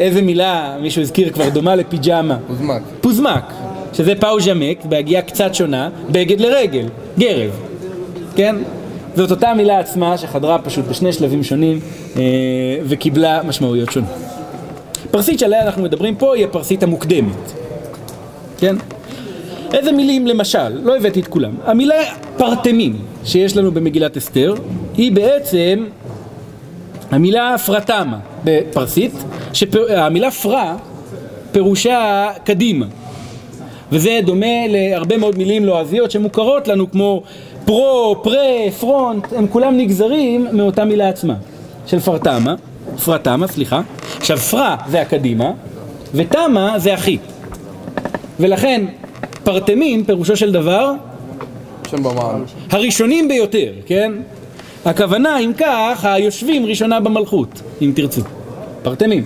איזה 0.00 0.22
מילה, 0.22 0.76
מישהו 0.80 1.02
הזכיר 1.02 1.30
כבר, 1.30 1.48
דומה 1.48 1.76
לפיג'מה? 1.76 2.36
מוזמק. 2.48 2.82
פוזמק, 3.00 3.52
שזה 3.92 4.14
פאו 4.14 4.40
ז'מק, 4.40 4.84
בהגייה 4.84 5.22
קצת 5.22 5.54
שונה, 5.54 5.90
בגד 6.10 6.40
לרגל, 6.40 6.86
גרב, 7.18 7.50
כן? 8.36 8.56
זאת 9.16 9.30
אותה 9.30 9.54
מילה 9.54 9.78
עצמה 9.78 10.18
שחדרה 10.18 10.58
פשוט 10.58 10.84
בשני 10.84 11.12
שלבים 11.12 11.44
שונים 11.44 11.80
אה, 12.16 12.22
וקיבלה 12.84 13.40
משמעויות 13.42 13.92
שונות. 13.92 14.10
פרסית 15.10 15.38
שעליה 15.38 15.62
אנחנו 15.62 15.82
מדברים 15.82 16.16
פה 16.16 16.34
היא 16.34 16.44
הפרסית 16.44 16.82
המוקדמת, 16.82 17.52
כן? 18.58 18.76
איזה 19.74 19.92
מילים 19.92 20.26
למשל, 20.26 20.68
לא 20.68 20.96
הבאתי 20.96 21.20
את 21.20 21.26
כולם, 21.28 21.54
המילה 21.64 21.94
פרטמים 22.36 22.96
שיש 23.24 23.56
לנו 23.56 23.72
במגילת 23.72 24.16
אסתר 24.16 24.54
היא 24.96 25.12
בעצם 25.12 25.84
המילה 27.10 27.58
פרטמה 27.66 28.18
בפרסית, 28.44 29.12
שהמילה 29.52 30.30
פרה 30.30 30.76
פירושה 31.52 32.28
קדימה. 32.44 32.86
וזה 33.92 34.20
דומה 34.24 34.66
להרבה 34.68 35.16
מאוד 35.16 35.38
מילים 35.38 35.64
לועזיות 35.64 36.10
שמוכרות 36.10 36.68
לנו 36.68 36.90
כמו 36.90 37.22
פרו, 37.64 38.16
פרה, 38.22 38.70
פרונט, 38.80 39.32
הם 39.36 39.46
כולם 39.46 39.76
נגזרים 39.76 40.46
מאותה 40.52 40.84
מילה 40.84 41.08
עצמה 41.08 41.34
של 41.86 42.00
פרטמה, 42.00 42.54
פרטמה, 43.04 43.48
סליחה. 43.48 43.80
עכשיו 44.18 44.36
פרה 44.36 44.76
זה 44.88 45.00
הקדימה 45.00 45.52
ותמה 46.14 46.78
זה 46.78 46.94
אחי. 46.94 47.18
ולכן 48.40 48.84
פרטמים 49.48 50.04
פירושו 50.04 50.36
של 50.36 50.52
דבר. 50.52 50.92
הראשונים 52.70 53.28
ביותר, 53.28 53.72
כן? 53.86 54.12
הכוונה, 54.84 55.38
אם 55.38 55.52
כך, 55.58 56.04
היושבים 56.04 56.66
ראשונה 56.66 57.00
במלכות, 57.00 57.62
אם 57.82 57.92
תרצו. 57.96 58.20
פרטמים. 58.82 59.24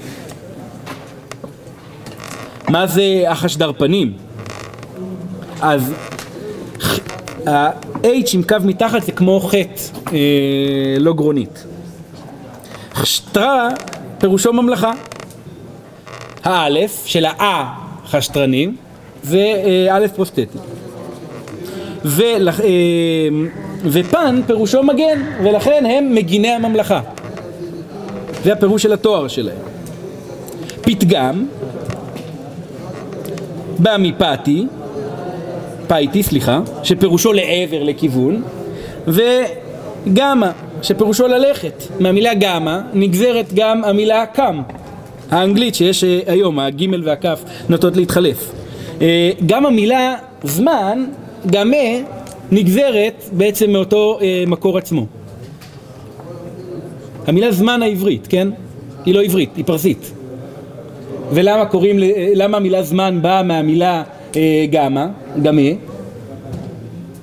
מה 2.69 2.87
זה 2.87 3.25
החשדר 3.29 3.73
פנים? 3.79 4.13
אז 5.61 5.93
ה-H 7.47 8.31
עם 8.35 8.43
קו 8.43 8.57
מתחת 8.65 9.03
זה 9.03 9.13
כמו 9.13 9.41
חטא, 9.41 9.83
אה, 10.13 10.97
לא 10.99 11.13
גרונית. 11.13 11.65
חשטרה 12.95 13.69
פירושו 14.19 14.53
ממלכה. 14.53 14.93
האלף 16.45 17.07
של 17.07 17.25
הא 17.25 17.65
חשטרנים 18.07 18.77
זה 19.23 19.55
א' 19.91 20.07
פרוסטטי. 20.15 20.59
אה, 22.21 23.29
ופן 23.85 24.41
פירושו 24.47 24.83
מגן, 24.83 25.23
ולכן 25.45 25.85
הם 25.87 26.15
מגיני 26.15 26.49
הממלכה. 26.49 27.01
זה 28.45 28.53
הפירוש 28.53 28.83
של 28.83 28.93
התואר 28.93 29.29
שלהם. 29.29 29.57
פתגם 30.81 31.47
בא 33.79 33.97
מפתי, 33.99 34.67
פייטי, 35.87 36.23
סליחה, 36.23 36.61
שפירושו 36.83 37.33
לעבר, 37.33 37.83
לכיוון, 37.83 38.43
וגמא, 39.07 40.51
שפירושו 40.83 41.29
ללכת. 41.29 41.83
מהמילה 42.01 42.35
גמא 42.35 42.79
נגזרת 42.95 43.53
גם 43.55 43.85
המילה 43.85 44.27
קם, 44.27 44.63
האנגלית 45.31 45.75
שיש 45.75 46.05
אה, 46.05 46.21
היום, 46.27 46.59
הגימל 46.59 47.09
והכף 47.09 47.45
נוטות 47.69 47.97
להתחלף. 47.97 48.62
אה, 49.03 49.31
גם 49.47 49.67
המילה 49.67 50.15
זמן, 50.43 51.05
גמה, 51.47 51.77
נגזרת 52.51 53.25
בעצם 53.33 53.71
מאותו 53.71 54.19
אה, 54.23 54.45
מקור 54.47 54.79
עצמו. 54.79 55.07
המילה 57.27 57.53
זמן 57.53 57.83
העברית, 57.83 58.27
כן? 58.27 58.49
היא 59.05 59.15
לא 59.15 59.23
עברית, 59.23 59.57
היא 59.57 59.65
פרסית. 59.65 60.12
ולמה 61.31 61.65
קוראים, 61.65 62.03
אה, 62.03 62.33
למה 62.35 62.57
המילה 62.57 62.83
זמן 62.83 63.19
באה 63.23 63.43
מהמילה 63.43 64.03
אה, 64.37 64.67
גמא, 64.71 65.07
גמה, 65.43 65.71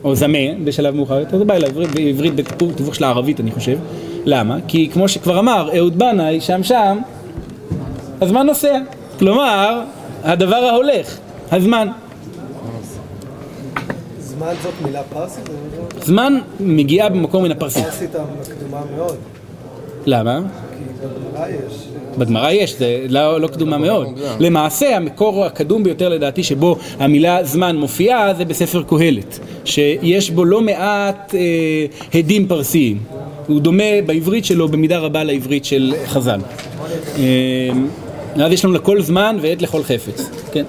או 0.03 0.15
זמה 0.15 0.37
בשלב 0.63 0.95
מאוחר 0.95 1.19
יותר, 1.19 1.37
זה 1.37 1.45
בא 1.45 1.53
אל 1.53 1.63
העברית, 1.63 2.33
בתיווך 2.35 2.95
של 2.95 3.03
הערבית 3.03 3.39
אני 3.39 3.51
חושב. 3.51 3.77
למה? 4.25 4.57
כי 4.67 4.89
כמו 4.93 5.07
שכבר 5.07 5.39
אמר 5.39 5.69
אהוד 5.77 5.99
בנאי, 5.99 6.41
שם 6.41 6.63
שם, 6.63 6.97
הזמן 8.21 8.45
נוסע. 8.45 8.79
כלומר, 9.19 9.81
הדבר 10.23 10.55
ההולך, 10.55 11.17
הזמן. 11.51 11.87
זמן 14.19 14.53
זאת 14.63 14.73
מילה 14.85 15.01
פרסית? 15.03 15.49
לא- 15.49 16.03
זמן 16.05 16.39
מגיעה 16.59 17.09
במקור 17.09 17.41
מן 17.41 17.51
הפרסית. 17.51 17.83
פרסית 17.85 18.09
המקדומה 18.15 18.81
מאוד. 18.95 19.15
למה? 20.05 20.39
יש... 21.49 21.87
בגמרא 22.17 22.51
יש, 22.51 22.75
זה 22.79 23.05
לא, 23.09 23.41
לא 23.41 23.47
קדומה 23.47 23.77
מאוד. 23.77 24.07
למעשה 24.39 24.95
המקור 24.95 25.45
הקדום 25.45 25.83
ביותר 25.83 26.09
לדעתי 26.09 26.43
שבו 26.43 26.75
המילה 26.99 27.43
זמן 27.43 27.75
מופיעה 27.77 28.33
זה 28.33 28.45
בספר 28.45 28.83
קהלת, 28.83 29.39
שיש 29.65 30.31
בו 30.31 30.45
לא 30.45 30.61
מעט 30.61 31.35
אה, 31.35 31.39
הדים 32.19 32.47
פרסיים. 32.47 32.97
הוא 33.47 33.61
דומה 33.61 33.83
בעברית 34.05 34.45
שלו 34.45 34.67
במידה 34.67 34.97
רבה 34.97 35.23
לעברית 35.23 35.65
של 35.65 35.93
חז"ל. 36.05 36.39
אה, 37.17 38.45
אז 38.45 38.51
יש 38.51 38.65
לנו 38.65 38.73
לכל 38.73 39.01
זמן 39.01 39.37
ועת 39.41 39.61
לכל 39.61 39.83
חפץ, 39.83 40.29
כן? 40.51 40.63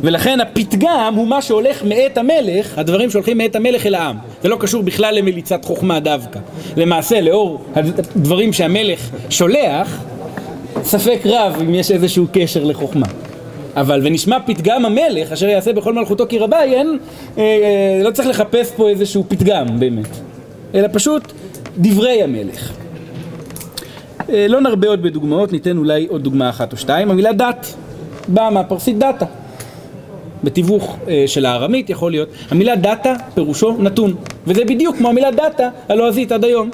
ולכן 0.00 0.40
הפתגם 0.40 1.12
הוא 1.16 1.28
מה 1.28 1.42
שהולך 1.42 1.84
מאת 1.84 2.18
המלך, 2.18 2.78
הדברים 2.78 3.10
שהולכים 3.10 3.38
מאת 3.38 3.56
המלך 3.56 3.86
אל 3.86 3.94
העם. 3.94 4.16
זה 4.42 4.48
לא 4.48 4.56
קשור 4.60 4.82
בכלל 4.82 5.14
למליצת 5.14 5.64
חוכמה 5.64 6.00
דווקא. 6.00 6.40
למעשה, 6.76 7.20
לאור 7.20 7.64
הדברים 7.74 8.52
שהמלך 8.52 9.10
שולח, 9.30 10.02
ספק 10.82 11.20
רב 11.24 11.56
אם 11.60 11.74
יש 11.74 11.90
איזשהו 11.90 12.26
קשר 12.32 12.64
לחוכמה. 12.64 13.06
אבל 13.76 14.00
ונשמע 14.04 14.36
פתגם 14.46 14.84
המלך, 14.86 15.32
אשר 15.32 15.46
יעשה 15.46 15.72
בכל 15.72 15.92
מלכותו 15.92 16.26
כי 16.28 16.38
רבה, 16.38 16.62
אין, 16.62 16.98
אה, 17.38 17.42
אה, 17.42 18.02
לא 18.04 18.10
צריך 18.10 18.28
לחפש 18.28 18.70
פה 18.76 18.88
איזשהו 18.88 19.24
פתגם 19.28 19.66
באמת, 19.78 20.08
אלא 20.74 20.88
פשוט 20.92 21.32
דברי 21.78 22.22
המלך. 22.22 22.72
אה, 24.30 24.46
לא 24.48 24.60
נרבה 24.60 24.88
עוד 24.88 25.02
בדוגמאות, 25.02 25.52
ניתן 25.52 25.76
אולי 25.76 26.06
עוד 26.06 26.22
דוגמה 26.22 26.48
אחת 26.48 26.72
או 26.72 26.76
שתיים. 26.76 27.10
המילה 27.10 27.32
דת 27.32 27.74
באה 28.28 28.50
מהפרסית 28.50 28.98
דאטה. 28.98 29.26
בתיווך 30.44 30.96
אה, 31.08 31.24
של 31.26 31.46
הארמית 31.46 31.90
יכול 31.90 32.10
להיות, 32.10 32.28
המילה 32.50 32.76
דאטה 32.76 33.14
פירושו 33.34 33.76
נתון, 33.78 34.14
וזה 34.46 34.64
בדיוק 34.64 34.96
כמו 34.96 35.08
המילה 35.08 35.30
דאטה 35.30 35.68
הלועזית 35.88 36.32
עד 36.32 36.44
היום. 36.44 36.70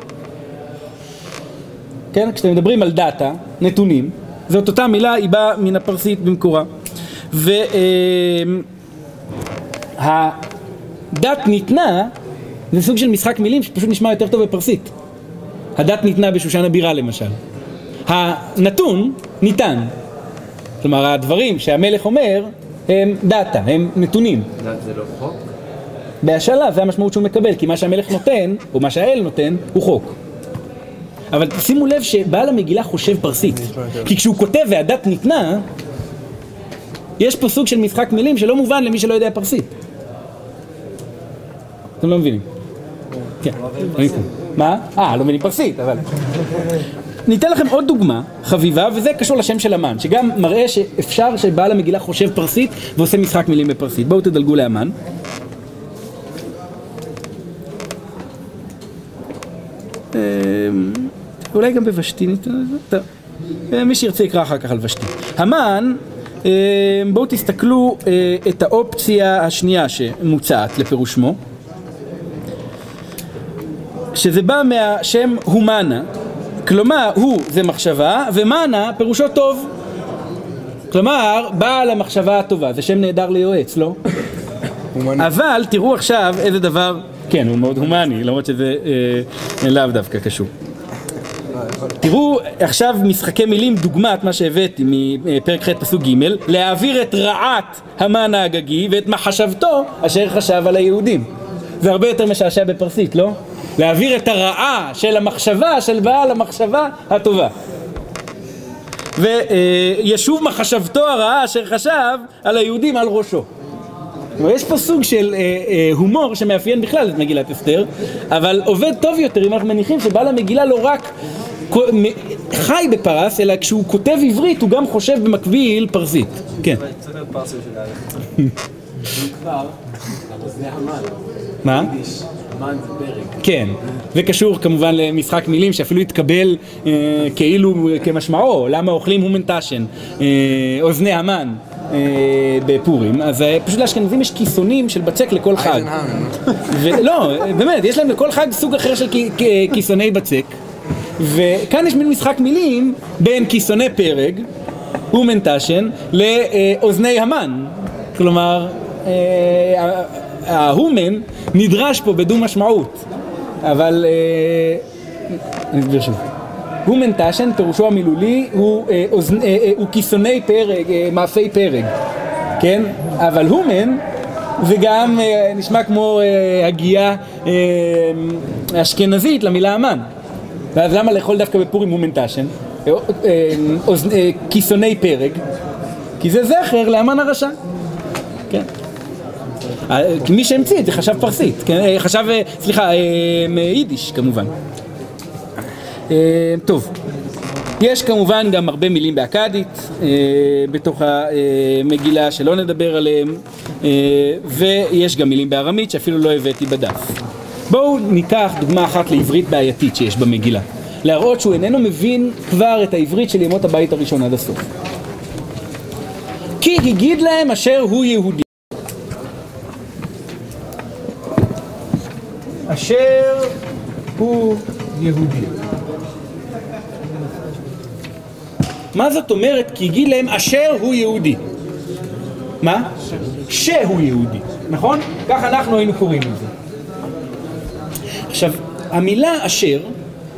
כן, 2.12 2.32
כשאתם 2.34 2.52
מדברים 2.52 2.82
על 2.82 2.90
דאטה, 2.90 3.32
נתונים, 3.60 4.10
זאת 4.48 4.68
אותה 4.68 4.86
מילה, 4.86 5.12
היא 5.12 5.28
באה 5.28 5.56
מן 5.56 5.76
הפרסית 5.76 6.20
במקורה. 6.20 6.64
והדת 7.32 7.58
ניתנה, 11.46 12.08
זה 12.72 12.82
סוג 12.82 12.96
של 12.96 13.08
משחק 13.08 13.38
מילים 13.38 13.62
שפשוט 13.62 13.88
נשמע 13.88 14.10
יותר 14.10 14.26
טוב 14.26 14.42
בפרסית. 14.42 14.90
הדת 15.76 16.04
ניתנה 16.04 16.30
בשושן 16.30 16.64
הבירה 16.64 16.92
למשל. 16.92 17.28
הנתון 18.06 19.12
ניתן. 19.42 19.84
כלומר, 20.82 21.06
הדברים 21.06 21.58
שהמלך 21.58 22.04
אומר 22.04 22.44
הם 22.88 23.14
דאטה, 23.24 23.58
הם 23.58 23.90
נתונים. 23.96 24.42
דת 24.64 24.82
זה 24.84 24.92
לא 24.96 25.04
חוק? 25.18 25.34
בהשאלה 26.22 26.72
זה 26.72 26.82
המשמעות 26.82 27.12
שהוא 27.12 27.24
מקבל, 27.24 27.54
כי 27.54 27.66
מה 27.66 27.76
שהמלך 27.76 28.10
נותן, 28.10 28.54
או 28.74 28.80
מה 28.80 28.90
שהאל 28.90 29.20
נותן, 29.22 29.56
הוא 29.72 29.82
חוק. 29.82 30.14
אבל 31.32 31.48
שימו 31.58 31.86
לב 31.86 32.02
שבעל 32.02 32.48
המגילה 32.48 32.82
חושב 32.82 33.20
פרסית. 33.20 33.60
כי 34.04 34.16
כשהוא 34.16 34.36
כותב 34.36 34.60
והדת 34.70 35.06
ניתנה, 35.06 35.60
יש 37.20 37.36
פה 37.36 37.48
סוג 37.48 37.66
של 37.66 37.78
משחק 37.78 38.12
מילים 38.12 38.38
שלא 38.38 38.56
מובן 38.56 38.84
למי 38.84 38.98
שלא 38.98 39.14
יודע 39.14 39.30
פרסית. 39.30 39.64
אתם 41.98 42.10
לא 42.10 42.18
מבינים. 42.18 42.40
כן. 43.42 43.52
פה. 43.96 44.14
מה? 44.56 44.78
אה, 44.98 45.16
לא 45.16 45.22
מבינים 45.22 45.40
פרסית, 45.40 45.80
אבל... 45.80 45.96
ניתן 47.28 47.50
לכם 47.50 47.66
עוד 47.66 47.86
דוגמה 47.86 48.22
חביבה, 48.44 48.88
וזה 48.94 49.10
קשור 49.18 49.36
לשם 49.36 49.58
של 49.58 49.74
המן, 49.74 49.98
שגם 49.98 50.30
מראה 50.36 50.68
שאפשר 50.68 51.36
שבעל 51.36 51.70
המגילה 51.70 51.98
חושב 51.98 52.30
פרסית 52.34 52.70
ועושה 52.96 53.18
משחק 53.18 53.48
מילים 53.48 53.68
בפרסית. 53.68 54.08
בואו 54.08 54.20
תדלגו 54.20 54.56
לאמן. 54.56 54.90
אמ, 60.14 60.18
אולי 61.54 61.72
גם 61.72 61.84
בוושתי 61.84 62.26
ניתן 62.26 62.50
לזה? 62.50 62.76
טוב. 62.88 63.00
אה, 63.72 63.84
מי 63.84 63.94
שירצה 63.94 64.24
יקרא 64.24 64.42
אחר 64.42 64.58
כך 64.58 64.70
על 64.70 64.78
ושתי. 64.80 65.06
המן, 65.36 65.94
אמ, 66.44 66.50
בואו 67.12 67.26
תסתכלו 67.26 67.96
אה, 68.06 68.36
את 68.48 68.62
האופציה 68.62 69.46
השנייה 69.46 69.88
שמוצעת 69.88 70.78
לפירוש 70.78 71.12
שמו, 71.12 71.34
שזה 74.14 74.42
בא 74.42 74.62
מהשם 74.68 75.36
הומנה, 75.44 76.02
כלומר 76.68 77.10
הוא 77.14 77.42
זה 77.48 77.62
מחשבה 77.62 78.26
ומנה 78.34 78.90
פירושו 78.96 79.28
טוב. 79.28 79.68
כלומר, 80.92 81.48
בעל 81.58 81.90
המחשבה 81.90 82.38
הטובה, 82.38 82.72
זה 82.72 82.82
שם 82.82 83.00
נהדר 83.00 83.30
ליועץ, 83.30 83.76
לא? 83.76 83.94
אבל 85.26 85.64
תראו 85.70 85.94
עכשיו 85.94 86.34
איזה 86.38 86.58
דבר, 86.58 86.98
כן, 87.30 87.48
הוא 87.48 87.58
מאוד 87.58 87.78
הומני, 87.78 88.24
למרות 88.24 88.46
שזה 88.46 88.74
אה, 89.62 89.70
לאו 89.70 89.86
דווקא 89.86 90.18
קשור. 90.18 90.46
תראו 92.00 92.38
עכשיו 92.60 92.94
משחקי 93.02 93.44
מילים 93.44 93.74
דוגמת 93.74 94.24
מה 94.24 94.32
שהבאתי 94.32 94.84
מפרק 94.86 95.62
ח' 95.62 95.68
פסוק 95.68 96.02
ג' 96.02 96.24
להעביר 96.48 97.02
את 97.02 97.14
רעת 97.14 97.80
המן 97.98 98.34
האגגי 98.34 98.88
ואת 98.90 99.08
מחשבתו 99.08 99.84
אשר 100.00 100.28
חשב 100.28 100.62
על 100.66 100.76
היהודים 100.76 101.24
זה 101.80 101.90
הרבה 101.90 102.08
יותר 102.08 102.26
משעשע 102.26 102.64
בפרסית, 102.64 103.14
לא? 103.14 103.32
להעביר 103.78 104.16
את 104.16 104.28
הרעה 104.28 104.90
של 104.94 105.16
המחשבה 105.16 105.80
של 105.80 106.00
בעל 106.00 106.30
המחשבה 106.30 106.88
הטובה 107.10 107.48
וישוב 109.18 110.42
מחשבתו 110.42 111.00
הרעה 111.00 111.44
אשר 111.44 111.64
חשב 111.64 112.18
על 112.44 112.56
היהודים 112.56 112.96
על 112.96 113.08
ראשו 113.08 113.44
יש 114.50 114.64
פה 114.64 114.78
סוג 114.78 115.02
של 115.02 115.34
אה, 115.34 115.38
אה, 115.38 115.90
הומור 115.94 116.34
שמאפיין 116.34 116.80
בכלל 116.80 117.10
את 117.10 117.18
מגילת 117.18 117.50
אסתר, 117.50 117.84
אבל 118.30 118.62
עובד 118.64 118.92
טוב 119.00 119.18
יותר 119.18 119.46
אם 119.46 119.52
אנחנו 119.52 119.68
מניחים 119.68 120.00
שבעל 120.00 120.28
המגילה 120.28 120.64
לא 120.64 120.78
רק 120.82 121.12
חי 122.52 122.88
בפרס, 122.90 123.40
אלא 123.40 123.54
כשהוא 123.60 123.84
כותב 123.86 124.16
עברית 124.28 124.62
הוא 124.62 124.70
גם 124.70 124.86
חושב 124.86 125.24
במקביל 125.24 125.86
פרסית. 125.92 126.28
כן. 126.62 126.76
מה? 131.64 131.82
המן 132.58 132.76
זה 132.82 133.06
פרק. 133.06 133.24
כן, 133.42 133.68
וקשור 134.16 134.58
כמובן 134.58 134.94
למשחק 134.94 135.48
מילים 135.48 135.72
שאפילו 135.72 136.00
התקבל 136.00 136.56
אה, 136.86 136.92
כאילו 137.36 137.88
כמשמעו, 138.04 138.68
למה 138.68 138.92
אוכלים 138.92 139.22
הומנטשן, 139.22 139.84
אה, 140.20 140.26
אוזני 140.82 141.12
המן. 141.12 141.48
אה, 141.92 142.58
בפורים, 142.66 143.22
אז 143.22 143.42
אה, 143.42 143.58
פשוט 143.64 143.78
לאשכנזים 143.78 144.20
יש 144.20 144.30
כיסונים 144.30 144.88
של 144.88 145.00
בצק 145.00 145.32
לכל 145.32 145.56
חג. 145.56 145.80
ולא, 146.80 147.32
באמת, 147.56 147.84
יש 147.84 147.98
להם 147.98 148.10
לכל 148.10 148.30
חג 148.30 148.46
סוג 148.52 148.74
אחר 148.74 148.94
של 148.94 149.08
כיסוני 149.72 150.10
בצק. 150.10 150.44
וכאן 151.20 151.86
יש 151.86 151.94
מין 151.94 152.08
משחק 152.08 152.36
מילים 152.40 152.94
בין 153.20 153.46
כיסוני 153.46 153.90
פרג, 153.96 154.40
הומנטשן, 155.10 155.88
לאוזני 156.12 157.20
המן. 157.20 157.64
כלומר, 158.16 158.66
אה, 159.06 160.02
ההומן 160.46 161.14
נדרש 161.54 162.00
פה 162.00 162.12
בדו 162.12 162.36
משמעות, 162.36 163.04
אבל 163.62 164.04
אה, 164.08 164.76
אני 165.72 165.80
אסביר 165.80 166.00
שוב. 166.00 166.14
הומנטשן, 166.86 167.50
פירושו 167.56 167.86
המילולי, 167.86 168.48
הוא, 168.52 168.84
אה. 168.90 169.04
אה, 169.44 169.86
כיסוני 169.92 170.40
פרג, 170.46 170.84
מאפי 171.12 171.50
פרג, 171.50 171.84
כן? 172.60 172.82
אבל 173.18 173.46
הומן 173.46 173.96
זה 174.62 174.74
גם 174.80 175.18
נשמע 175.56 175.82
כמו 175.82 176.20
הגייה 176.66 177.16
אשכנזית 178.74 179.44
למילה 179.44 179.74
המן. 179.74 179.98
ואז 180.74 180.94
למה 180.94 181.12
לאכול 181.12 181.38
דווקא 181.38 181.58
בפורים 181.58 181.90
אוז... 183.86 184.06
אה, 184.12 184.30
כיסוני 184.50 184.94
פרג, 184.96 185.30
כי 186.20 186.30
זה 186.30 186.44
זכר 186.44 186.88
לאמן 186.88 187.20
הרשע. 187.20 187.48
כן. 188.50 188.62
אה, 189.90 190.02
מי 190.30 190.44
שהמציא 190.44 190.78
את 190.78 190.86
זה 190.86 190.92
חשב 190.92 191.14
פרסית, 191.20 191.54
כן? 191.66 191.80
אה, 191.80 191.96
חשב, 191.98 192.24
אה, 192.30 192.42
סליחה, 192.60 192.90
יידיש 193.74 194.12
כמובן. 194.12 194.44
טוב, 196.64 196.88
יש 197.80 198.02
כמובן 198.02 198.50
גם 198.50 198.68
הרבה 198.68 198.88
מילים 198.88 199.14
באכדית 199.14 199.88
בתוך 200.70 201.02
המגילה 201.02 202.30
שלא 202.30 202.56
נדבר 202.56 202.96
עליהם 202.96 203.36
אה, 203.84 203.90
ויש 204.44 205.16
גם 205.16 205.28
מילים 205.28 205.50
בארמית 205.50 205.90
שאפילו 205.90 206.18
לא 206.18 206.32
הבאתי 206.32 206.66
בדף. 206.66 207.20
בואו 207.70 207.98
ניקח 207.98 208.52
דוגמה 208.60 208.84
אחת 208.84 209.10
לעברית 209.10 209.48
בעייתית 209.48 209.96
שיש 209.96 210.16
במגילה 210.16 210.60
להראות 211.04 211.40
שהוא 211.40 211.54
איננו 211.54 211.78
מבין 211.78 212.30
כבר 212.50 212.80
את 212.82 212.94
העברית 212.94 213.30
של 213.30 213.42
ימות 213.42 213.64
הבית 213.64 213.92
הראשון 213.92 214.22
עד 214.22 214.32
הסוף. 214.32 214.58
כי 216.60 216.76
הגיד 216.76 217.20
להם 217.20 217.50
אשר 217.50 217.80
הוא 217.80 218.04
יהודי 218.04 218.43
אשר 222.74 223.38
הוא 224.18 224.56
יהודי. 225.00 225.46
מה 228.94 229.10
זאת 229.10 229.30
אומרת 229.30 229.72
כי 229.74 229.84
הגיד 229.84 230.08
להם 230.08 230.28
אשר 230.28 230.76
הוא 230.80 230.94
יהודי? 230.94 231.34
מה? 232.62 232.90
שהוא 233.48 234.00
יהודי, 234.00 234.38
נכון? 234.70 235.00
כך 235.28 235.44
אנחנו 235.44 235.76
היינו 235.76 235.92
קוראים 235.94 236.22
לזה. 236.22 236.46
עכשיו, 238.28 238.52
המילה 238.90 239.46
אשר 239.46 239.80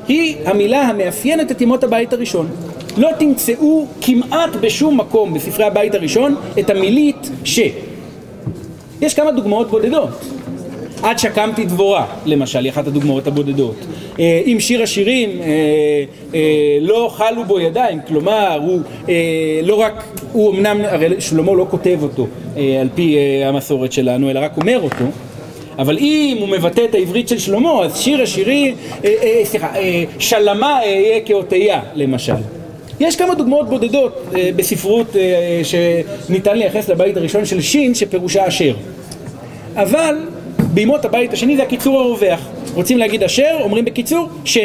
היא 0.09 0.37
המילה 0.45 0.83
המאפיינת 0.83 1.51
את 1.51 1.61
ימות 1.61 1.85
הבית 1.85 2.13
הראשון. 2.13 2.49
לא 2.97 3.11
תמצאו 3.19 3.87
כמעט 4.01 4.57
בשום 4.61 5.01
מקום 5.01 5.35
בספרי 5.35 5.65
הבית 5.65 5.95
הראשון 5.95 6.37
את 6.59 6.71
המילית 6.71 7.31
ש. 7.45 7.61
יש 9.01 9.15
כמה 9.15 9.31
דוגמאות 9.31 9.71
בודדות. 9.71 10.36
עד 11.03 11.19
שקמתי 11.19 11.65
דבורה, 11.65 12.07
למשל, 12.27 12.59
היא 12.59 12.71
אחת 12.71 12.87
הדוגמאות 12.87 13.27
הבודדות. 13.27 13.77
אה, 14.19 14.43
עם 14.45 14.61
שיר 14.61 14.83
השירים 14.83 15.31
אה, 15.41 15.47
אה, 16.35 16.41
לא 16.81 17.11
חלו 17.17 17.45
בו 17.45 17.61
ידיים, 17.61 17.99
כלומר 18.09 18.59
הוא 18.63 18.81
לא 19.63 19.75
רק, 19.75 20.05
הוא 20.33 20.55
אמנם, 20.55 20.81
הרי 20.85 21.21
שלמה 21.21 21.53
לא 21.53 21.67
כותב 21.71 21.99
אותו 22.03 22.27
על 22.81 22.89
פי 22.95 23.19
המסורת 23.45 23.93
שלנו, 23.93 24.31
אלא 24.31 24.41
רק 24.41 24.57
אומר 24.57 24.81
אותו, 24.83 25.05
אבל 25.79 25.99
אם 25.99 26.37
הוא 26.41 26.49
מבטא 26.49 26.85
את 26.85 26.95
העברית 26.95 27.29
של 27.29 27.39
שלמה, 27.39 27.85
אז 27.85 28.01
שיר 28.01 28.23
השירים, 28.23 28.75
סליחה, 29.45 29.73
שלמה 30.19 30.81
אהיה 30.81 31.21
כאותיה, 31.21 31.81
למשל. 31.95 32.33
יש 33.01 33.17
כמה 33.17 33.35
דוגמאות 33.35 33.69
בודדות 33.69 34.27
בספרות 34.57 35.17
שניתן 35.63 36.59
לייחס 36.59 36.89
לבית 36.89 37.17
הראשון 37.17 37.45
של 37.45 37.61
שין 37.61 37.95
שפירושה 37.95 38.49
אשר. 38.49 38.75
אבל 39.77 40.17
בימות 40.77 41.05
הבית 41.05 41.33
השני 41.33 41.57
זה 41.57 41.63
הקיצור 41.63 42.01
הרווח. 42.01 42.41
רוצים 42.75 42.99
להגיד 42.99 43.23
אשר, 43.23 43.59
אומרים 43.61 43.85
בקיצור 43.85 44.29
ש. 44.45 44.59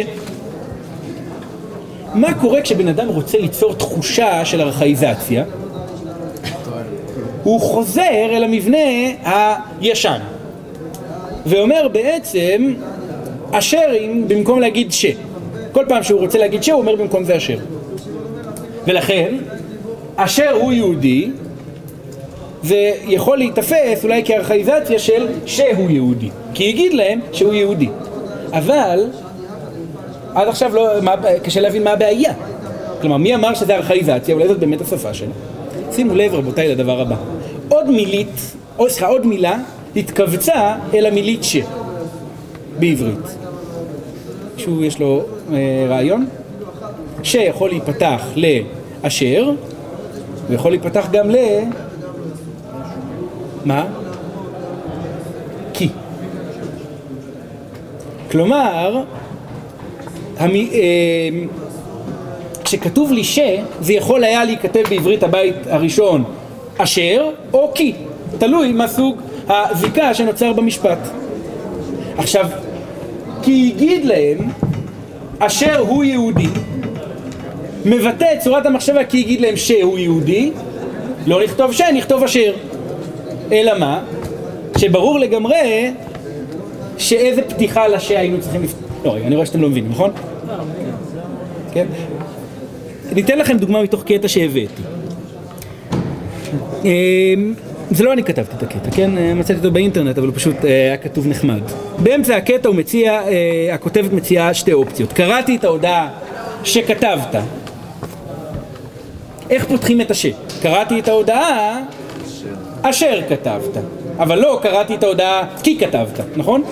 מה 2.13 2.33
קורה 2.33 2.61
כשבן 2.61 2.87
אדם 2.87 3.07
רוצה 3.07 3.37
ליצור 3.37 3.73
תחושה 3.73 4.45
של 4.45 4.61
ארכאיזציה? 4.61 5.43
הוא 7.43 7.61
חוזר 7.61 8.29
אל 8.31 8.43
המבנה 8.43 8.77
הישן 9.81 10.19
ואומר 11.45 11.87
בעצם 11.87 12.73
אשרים 13.51 14.27
במקום 14.27 14.59
להגיד 14.59 14.91
ש. 14.91 15.05
כל 15.71 15.85
פעם 15.87 16.03
שהוא 16.03 16.19
רוצה 16.19 16.37
להגיד 16.39 16.63
ש 16.63 16.69
הוא 16.69 16.81
אומר 16.81 16.95
במקום 16.95 17.23
זה 17.23 17.37
אשר. 17.37 17.57
ולכן, 18.87 19.35
אשר 20.15 20.51
הוא 20.51 20.73
יהודי, 20.73 21.29
זה 22.63 22.91
יכול 23.03 23.37
להיתפס 23.37 24.03
אולי 24.03 24.23
כארכאיזציה 24.25 24.99
של 24.99 25.27
שהוא 25.45 25.89
יהודי, 25.89 26.29
כי 26.53 26.63
יגיד 26.63 26.93
להם 26.93 27.19
שהוא 27.31 27.53
יהודי. 27.53 27.89
אבל, 28.51 29.07
עד 30.33 30.47
עכשיו 30.47 30.75
לא, 30.75 30.87
מה, 31.01 31.15
קשה 31.43 31.61
להבין 31.61 31.83
מה 31.83 31.91
הבעיה. 31.91 32.33
כלומר, 33.01 33.17
מי 33.17 33.35
אמר 33.35 33.53
שזה 33.53 33.75
ארכאיזציה? 33.75 34.35
אולי 34.35 34.47
זאת 34.47 34.59
באמת 34.59 34.81
השפה 34.81 35.13
שלו. 35.13 35.31
שימו 35.91 36.15
לב 36.15 36.33
רבותיי 36.33 36.67
לדבר 36.67 37.01
הבא. 37.01 37.15
עוד 37.69 37.89
מילית, 37.89 38.55
או 38.79 38.89
סליחה, 38.89 39.07
עוד 39.07 39.25
מילה 39.25 39.57
התכווצה 39.95 40.75
אל 40.93 41.05
המילית 41.05 41.43
ש 41.43 41.57
בעברית. 42.79 43.37
מישהו 44.55 44.83
יש 44.83 44.99
לו 44.99 45.23
אה, 45.53 45.85
רעיון? 45.89 46.25
שיכול 47.23 47.69
להיפתח 47.69 48.23
לאשר, 48.35 49.51
ויכול 50.49 50.71
להיפתח 50.71 51.07
גם 51.11 51.29
ל... 51.29 51.35
מה? 53.65 53.85
כי. 55.73 55.89
כלומר, 58.31 59.03
המ... 60.37 60.55
אה, 60.55 61.29
כשכתוב 62.63 63.11
לי 63.11 63.23
ש, 63.23 63.39
זה 63.81 63.93
יכול 63.93 64.23
היה 64.23 64.45
להיכתב 64.45 64.83
בעברית 64.89 65.23
הבית 65.23 65.55
הראשון 65.69 66.23
אשר 66.77 67.29
או 67.53 67.71
כי, 67.75 67.93
תלוי 68.37 68.71
מה 68.71 68.87
סוג 68.87 69.21
הזיקה 69.47 70.13
שנוצר 70.13 70.53
במשפט. 70.53 70.97
עכשיו, 72.17 72.45
כי 73.41 73.73
הגיד 73.75 74.05
להם 74.05 74.37
אשר 75.39 75.79
הוא 75.79 76.03
יהודי, 76.03 76.47
מבטא 77.85 78.25
את 78.33 78.39
צורת 78.39 78.65
המחשבה 78.65 79.03
כי 79.03 79.19
הגיד 79.19 79.41
להם 79.41 79.55
שהוא 79.55 79.99
יהודי, 79.99 80.51
לא 81.27 81.43
נכתוב 81.43 81.71
ש, 81.71 81.81
נכתוב 81.81 82.23
אשר. 82.23 82.53
אלא 83.51 83.79
מה? 83.79 84.03
שברור 84.77 85.19
לגמרי 85.19 85.91
שאיזה 86.97 87.41
פתיחה 87.41 87.87
לש 87.87 88.11
היינו 88.11 88.41
צריכים 88.41 88.63
לפתוח. 88.63 88.91
לא, 89.05 89.13
רגע, 89.13 89.27
אני 89.27 89.35
רואה 89.35 89.45
שאתם 89.45 89.61
לא 89.61 89.69
מבינים, 89.69 89.91
נכון? 89.91 90.11
כן? 91.73 91.85
אני 93.11 93.21
אתן 93.21 93.37
לכם 93.37 93.57
דוגמה 93.57 93.83
מתוך 93.83 94.03
קטע 94.03 94.27
שהבאתי. 94.27 94.81
אמ, 96.83 97.53
זה 97.91 98.03
לא 98.03 98.13
אני 98.13 98.23
כתבתי 98.23 98.55
את 98.57 98.63
הקטע, 98.63 98.91
כן? 98.91 99.17
אה, 99.17 99.33
מצאתי 99.33 99.59
אותו 99.59 99.71
באינטרנט, 99.71 100.17
אבל 100.17 100.27
הוא 100.27 100.35
פשוט 100.35 100.65
אה, 100.65 100.69
היה 100.69 100.97
כתוב 100.97 101.27
נחמד. 101.27 101.61
באמצע 101.99 102.35
הקטע 102.35 102.69
הוא 102.69 102.75
מציע, 102.75 103.11
אה, 103.11 103.73
הכותבת 103.73 104.13
מציעה 104.13 104.53
שתי 104.53 104.73
אופציות. 104.73 105.13
קראתי 105.13 105.55
את 105.55 105.63
ההודעה 105.63 106.09
שכתבת. 106.63 107.35
איך 109.49 109.65
פותחים 109.65 110.01
את 110.01 110.11
השם? 110.11 110.29
קראתי 110.61 110.99
את 110.99 111.07
ההודעה 111.07 111.81
אשר 112.81 113.19
כתבת, 113.29 113.77
אבל 114.19 114.39
לא 114.39 114.59
קראתי 114.61 114.95
את 114.95 115.03
ההודעה 115.03 115.43
כי 115.63 115.77
כתבת, 115.79 116.19
נכון? 116.35 116.63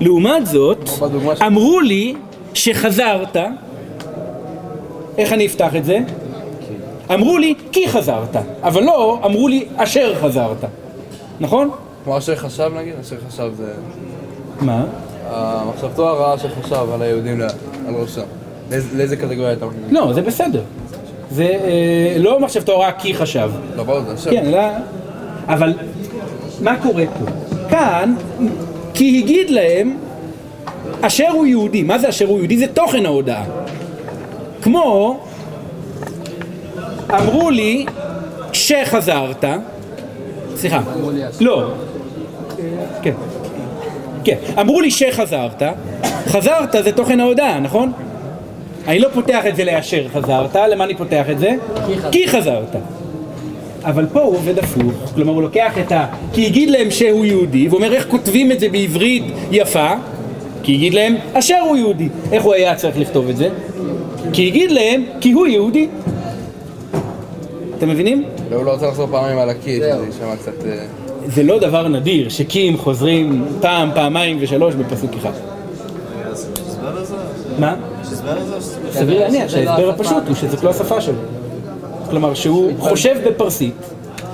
לעומת 0.00 0.46
זאת, 0.46 0.78
ש- 0.86 1.42
אמרו 1.42 1.80
לי 1.80 2.14
שחזרת, 2.54 3.36
איך 5.18 5.32
אני 5.32 5.46
אפתח 5.46 5.76
את 5.76 5.84
זה? 5.84 5.98
אמרו 7.14 7.38
לי 7.38 7.54
כי 7.72 7.88
חזרת, 7.88 8.36
אבל 8.62 8.82
לא 8.82 9.20
אמרו 9.24 9.48
לי 9.48 9.64
אשר 9.76 10.14
חזרת, 10.20 10.64
נכון? 11.40 11.70
כמו 12.04 12.18
אשר 12.18 12.36
חשב 12.36 12.70
נגיד, 12.76 12.94
אשר 13.00 13.16
חשב 13.28 13.50
זה... 13.56 13.72
מה? 14.60 14.84
מחשבתו 15.74 16.08
הרעה 16.08 16.38
שחשב 16.38 16.86
על 16.94 17.02
היהודים 17.02 17.40
על 17.88 17.94
ראשם. 17.94 18.20
לאיזה- 18.96 19.16
קטגוריה 19.16 19.52
אתה 19.52 19.66
מכניס? 19.66 19.82
לא, 19.92 20.12
זה 20.12 20.22
בסדר. 20.22 20.62
זה 21.30 21.44
אה, 21.44 22.16
לא 22.18 22.40
מחשבתו 22.40 22.78
רע 22.80 22.90
כי 22.92 23.14
חשב. 23.14 23.50
לא, 23.76 23.82
ברור, 23.82 24.00
זה 24.00 24.14
אשר. 24.14 24.30
כן. 24.30 24.52
אבל 25.48 25.74
מה 26.60 26.76
קורה 26.82 27.04
פה? 27.06 27.30
כאן, 27.70 28.14
כי 28.94 29.20
הגיד 29.24 29.50
להם 29.50 29.96
אשר 31.00 31.28
הוא 31.32 31.46
יהודי. 31.46 31.82
מה 31.82 31.98
זה 31.98 32.08
אשר 32.08 32.26
הוא 32.26 32.38
יהודי? 32.38 32.58
זה 32.58 32.66
תוכן 32.66 33.06
ההודעה. 33.06 33.44
כמו, 34.62 35.20
אמרו 37.10 37.50
לי 37.50 37.86
שחזרת, 38.52 39.44
סליחה, 40.56 40.80
לא, 41.40 41.70
כן, 43.02 43.12
כן, 44.24 44.36
אמרו 44.60 44.80
לי 44.80 44.90
שחזרת, 44.90 45.62
חזרת 46.26 46.74
זה 46.84 46.92
תוכן 46.92 47.20
ההודעה, 47.20 47.60
נכון? 47.60 47.92
אני 48.86 48.98
לא 48.98 49.08
פותח 49.14 49.46
את 49.48 49.56
זה 49.56 49.64
לאשר 49.64 50.08
חזרת, 50.08 50.56
למה 50.56 50.84
אני 50.84 50.94
פותח 50.94 51.24
את 51.30 51.38
זה? 51.38 51.50
כי 52.12 52.28
חזרת. 52.28 52.76
אבל 53.84 54.06
פה 54.12 54.20
הוא 54.20 54.36
עובד 54.36 54.58
הפוך, 54.58 55.12
כלומר 55.14 55.32
הוא 55.32 55.42
לוקח 55.42 55.78
את 55.78 55.92
ה... 55.92 56.06
כי 56.32 56.46
הגיד 56.46 56.70
להם 56.70 56.90
שהוא 56.90 57.24
יהודי, 57.24 57.68
ואומר 57.68 57.92
איך 57.92 58.06
כותבים 58.10 58.52
את 58.52 58.60
זה 58.60 58.68
בעברית 58.68 59.24
יפה, 59.50 59.88
כי 60.62 60.74
הגיד 60.74 60.94
להם 60.94 61.14
אשר 61.32 61.58
הוא 61.68 61.76
יהודי. 61.76 62.08
איך 62.32 62.42
הוא 62.42 62.54
היה 62.54 62.74
צריך 62.74 62.98
לכתוב 62.98 63.28
את 63.28 63.36
זה? 63.36 63.48
כי 64.32 64.46
הגיד 64.46 64.70
להם 64.70 65.04
כי 65.20 65.32
הוא 65.32 65.46
יהודי. 65.46 65.88
אתם 67.78 67.88
מבינים? 67.88 68.24
הוא 68.50 68.64
לא 68.64 68.70
רוצה 68.70 68.86
לחזור 68.86 69.06
פעמיים 69.10 69.38
על 69.38 69.50
הקי, 69.50 69.76
שזה 69.76 70.04
יישמע 70.06 70.36
קצת... 70.36 70.66
אה, 70.66 70.84
זה 71.26 71.42
לא 71.42 71.58
דבר 71.58 71.88
נדיר 71.88 72.28
שקים 72.28 72.76
חוזרים 72.76 73.44
פעם, 73.60 73.90
פעמיים 73.94 74.36
ושלוש 74.40 74.74
בפסוק 74.74 75.10
אחד. 75.18 75.32
מה? 77.58 77.74
סביר 78.90 79.20
להניח 79.20 79.48
שההסבר 79.48 79.90
הפשוט 79.90 80.22
הוא 80.26 80.36
שזאת 80.36 80.64
לא 80.64 80.70
השפה 80.70 81.00
שלו. 81.00 81.37
כלומר 82.10 82.34
שהוא 82.34 82.72
חושב 82.78 83.16
בפרסית 83.28 83.74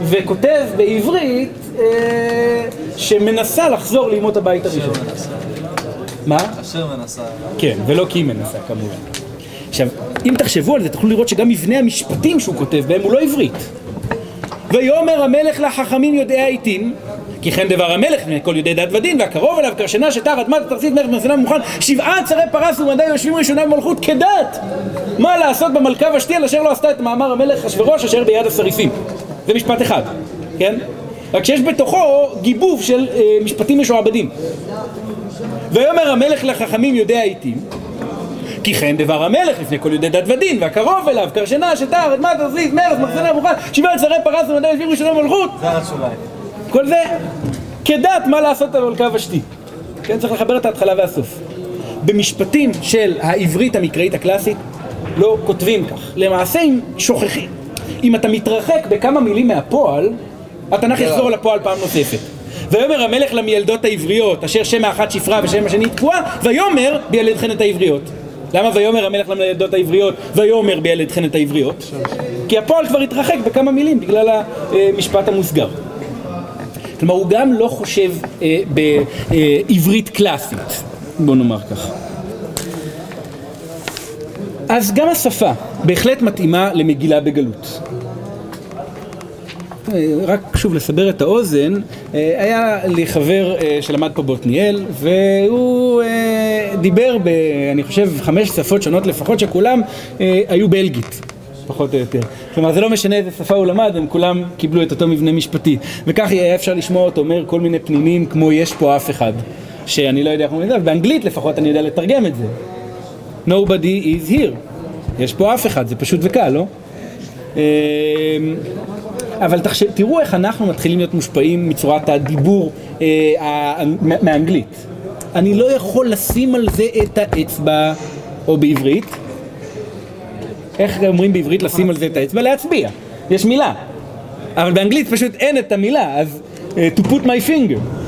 וכותב 0.02 0.62
בעברית 0.76 1.48
אה, 1.78 2.68
שמנסה 2.96 3.68
לחזור 3.68 4.10
לימות 4.10 4.36
הבית 4.36 4.66
הראשון. 4.66 4.94
מה? 6.26 6.36
אשר 6.60 6.86
מנסה. 6.96 7.22
כן, 7.58 7.78
ולא 7.86 8.06
כי 8.08 8.18
היא 8.18 8.24
מנסה 8.24 8.58
כמובן. 8.68 8.94
עכשיו, 9.68 9.88
אם 10.24 10.34
תחשבו 10.38 10.74
על 10.74 10.82
זה, 10.82 10.88
תוכלו 10.88 11.08
לראות 11.08 11.28
שגם 11.28 11.48
מבנה 11.48 11.78
המשפטים 11.78 12.40
שהוא 12.40 12.54
כותב 12.56 12.84
בהם 12.88 13.02
הוא 13.02 13.12
לא 13.12 13.20
עברית. 13.20 13.68
ויאמר 14.72 15.22
המלך 15.22 15.60
לחכמים 15.60 16.14
יודעי 16.14 16.40
העיתים, 16.40 16.94
כי 17.44 17.50
כן 17.50 17.68
דבר 17.68 17.92
המלך 17.92 18.20
כל 18.42 18.56
יודעי 18.56 18.74
דת 18.74 18.88
ודין, 18.92 19.20
והקרוב 19.20 19.58
אליו 19.58 19.72
קרשנה 19.78 20.12
שתר 20.12 20.40
אדמת 20.40 20.62
תרסית 20.68 20.92
מלך 20.92 21.06
מרסנה 21.06 21.34
ומוכן, 21.34 21.56
שבעה 21.80 22.22
צרי 22.24 22.42
פרס 22.50 22.80
ומדי 22.80 23.04
יושבים 23.04 23.34
ראשונה 23.34 23.66
במלכות 23.66 24.04
כדת! 24.04 24.58
מה 25.18 25.38
לעשות 25.38 25.72
במלכה 25.72 26.06
ושתי 26.16 26.34
אשר 26.44 26.62
לא 26.62 26.70
עשתה 26.70 26.90
את 26.90 27.00
מאמר 27.00 27.32
המלך 27.32 27.64
אחשורוש 27.64 28.04
אשר 28.04 28.24
ביד 28.24 28.46
הסריסים. 28.46 28.90
זה 29.46 29.54
משפט 29.54 29.82
אחד, 29.82 30.02
כן? 30.58 30.74
רק 31.34 31.44
שיש 31.44 31.60
בתוכו 31.60 32.28
גיבוב 32.42 32.82
של 32.82 33.08
אה, 33.14 33.20
משפטים 33.44 33.80
משועבדים. 33.80 34.30
ויאמר 35.72 36.10
המלך 36.10 36.44
לחכמים 36.44 36.94
יודעי 36.94 37.18
העיתים, 37.18 37.54
כי 38.62 38.74
כן 38.74 38.96
דבר 38.96 39.24
המלך 39.24 39.60
לפני 39.60 39.78
כל 39.78 39.92
יודעי 39.92 40.10
דת 40.10 40.24
ודין, 40.26 40.58
והקרוב 40.60 41.08
אליו, 41.08 41.28
קרשנה, 41.34 41.76
שטר, 41.76 42.14
אדמת, 42.14 42.36
תרסית, 42.38 42.72
מרס, 42.72 42.98
מחסנה, 43.00 43.32
מוכן, 43.32 43.52
שבעה 43.72 43.98
צרי 43.98 44.16
פרס 44.24 44.48
ומדי 44.48 44.68
יושבים 44.68 44.90
ראשונה 44.90 45.14
במלכות. 45.14 45.50
זה 45.60 45.68
השוליים. 45.68 46.33
כל 46.74 46.86
זה 46.86 47.02
כדת 47.84 48.26
מה 48.26 48.40
לעשות 48.40 48.74
על 48.74 48.84
מלכה 48.84 49.08
ושתי. 49.12 49.40
כן, 50.02 50.18
צריך 50.18 50.32
לחבר 50.32 50.56
את 50.56 50.66
ההתחלה 50.66 50.92
והסוף. 50.96 51.38
במשפטים 52.04 52.70
של 52.82 53.14
העברית 53.20 53.76
המקראית 53.76 54.14
הקלאסית 54.14 54.56
לא 55.16 55.38
כותבים 55.44 55.86
כך. 55.86 56.12
למעשה 56.16 56.60
אם 56.62 56.80
שוכחים, 56.98 57.48
אם 58.02 58.14
אתה 58.14 58.28
מתרחק 58.28 58.86
בכמה 58.88 59.20
מילים 59.20 59.48
מהפועל, 59.48 60.12
התנ"ך 60.72 61.00
יחזור 61.00 61.26
על 61.26 61.34
הפועל 61.34 61.60
פעם 61.62 61.78
נוספת. 61.80 62.18
ויאמר 62.70 63.02
המלך 63.02 63.34
למיילדות 63.34 63.84
העבריות, 63.84 64.44
אשר 64.44 64.62
שם 64.62 64.84
האחת 64.84 65.10
שפרה 65.10 65.40
ושם 65.44 65.66
השני 65.66 65.86
תקועה, 65.86 66.38
ויאמר 66.42 66.98
בילדכן 67.10 67.50
את 67.50 67.60
העבריות. 67.60 68.02
למה 68.54 68.70
ויאמר 68.74 69.06
המלך 69.06 69.28
למיילדות 69.28 69.74
העבריות, 69.74 70.14
ויאמר 70.34 70.80
בילדכן 70.80 71.24
את 71.24 71.34
העבריות? 71.34 71.90
כי 72.48 72.58
הפועל 72.58 72.86
כבר 72.86 72.98
התרחק 72.98 73.36
בכמה 73.44 73.70
מילים 73.70 74.00
בגלל 74.00 74.42
המשפט 74.72 75.28
המוסגר. 75.28 75.68
כלומר, 76.98 77.14
הוא 77.14 77.26
גם 77.28 77.52
לא 77.52 77.68
חושב 77.68 78.10
אה, 78.42 78.60
בעברית 78.68 80.08
קלאסית, 80.08 80.82
בוא 81.18 81.36
נאמר 81.36 81.60
כך. 81.70 81.90
אז 84.68 84.92
גם 84.94 85.08
השפה 85.08 85.52
בהחלט 85.84 86.22
מתאימה 86.22 86.74
למגילה 86.74 87.20
בגלות. 87.20 87.80
אה, 89.92 90.14
רק 90.26 90.56
שוב 90.56 90.74
לסבר 90.74 91.10
את 91.10 91.20
האוזן, 91.20 91.74
אה, 92.14 92.34
היה 92.38 92.86
לי 92.86 93.06
חבר 93.06 93.56
אה, 93.56 93.78
שלמד 93.80 94.10
פה 94.14 94.22
בעתניאל 94.22 94.84
והוא 94.90 96.02
דיבר 96.80 97.16
ב... 97.24 97.28
אני 97.72 97.82
חושב 97.82 98.10
חמש 98.20 98.48
שפות 98.48 98.82
שונות 98.82 99.06
לפחות 99.06 99.40
שכולם 99.40 99.80
היו 100.48 100.68
בלגית. 100.68 101.33
פחות 101.66 101.94
או 101.94 101.98
יותר. 101.98 102.20
כלומר 102.54 102.72
זה 102.72 102.80
לא 102.80 102.90
משנה 102.90 103.16
איזה 103.16 103.30
שפה 103.30 103.54
הוא 103.54 103.66
למד, 103.66 103.96
הם 103.96 104.06
כולם 104.06 104.42
קיבלו 104.56 104.82
את 104.82 104.90
אותו 104.90 105.08
מבנה 105.08 105.32
משפטי. 105.32 105.76
וכך 106.06 106.30
היה 106.30 106.54
אפשר 106.54 106.74
לשמוע 106.74 107.02
אותו 107.04 107.20
אומר 107.20 107.44
כל 107.46 107.60
מיני 107.60 107.78
פנינים 107.78 108.26
כמו 108.26 108.52
יש 108.52 108.72
פה 108.72 108.96
אף 108.96 109.10
אחד. 109.10 109.32
שאני 109.86 110.24
לא 110.24 110.30
יודע 110.30 110.44
איך 110.44 110.52
זה, 110.68 110.74
אבל 110.74 110.82
באנגלית 110.82 111.24
לפחות 111.24 111.58
אני 111.58 111.68
יודע 111.68 111.82
לתרגם 111.82 112.26
את 112.26 112.32
זה. 112.36 112.44
Nobody 113.48 114.04
is 114.04 114.30
here. 114.30 114.54
יש 115.18 115.34
פה 115.34 115.54
אף 115.54 115.66
אחד, 115.66 115.86
זה 115.86 115.96
פשוט 115.96 116.20
וקל, 116.22 116.48
לא? 116.48 116.66
אה, 117.56 117.62
אבל 119.38 119.60
תחש... 119.60 119.82
תראו 119.82 120.20
איך 120.20 120.34
אנחנו 120.34 120.66
מתחילים 120.66 120.98
להיות 120.98 121.14
מושפעים 121.14 121.68
מצורת 121.68 122.08
הדיבור 122.08 122.72
אה, 123.02 123.84
מאנגלית. 124.02 124.86
אני 125.34 125.54
לא 125.54 125.72
יכול 125.72 126.10
לשים 126.10 126.54
על 126.54 126.66
זה 126.72 126.84
את 127.02 127.18
האצבע, 127.18 127.92
או 128.48 128.56
בעברית, 128.56 129.06
איך 130.78 130.98
אומרים 131.06 131.32
בעברית 131.32 131.62
לשים 131.62 131.90
על 131.90 131.96
זה 131.96 132.06
את 132.06 132.16
האצבע? 132.16 132.42
להצביע. 132.42 132.88
יש 133.30 133.44
מילה. 133.44 133.74
אבל 134.56 134.72
באנגלית 134.72 135.08
פשוט 135.08 135.34
אין 135.34 135.58
את 135.58 135.72
המילה, 135.72 136.20
אז 136.20 136.40
uh, 136.70 136.74
to 136.98 137.02
put 137.02 137.24
my 137.24 137.48
finger. 137.48 138.03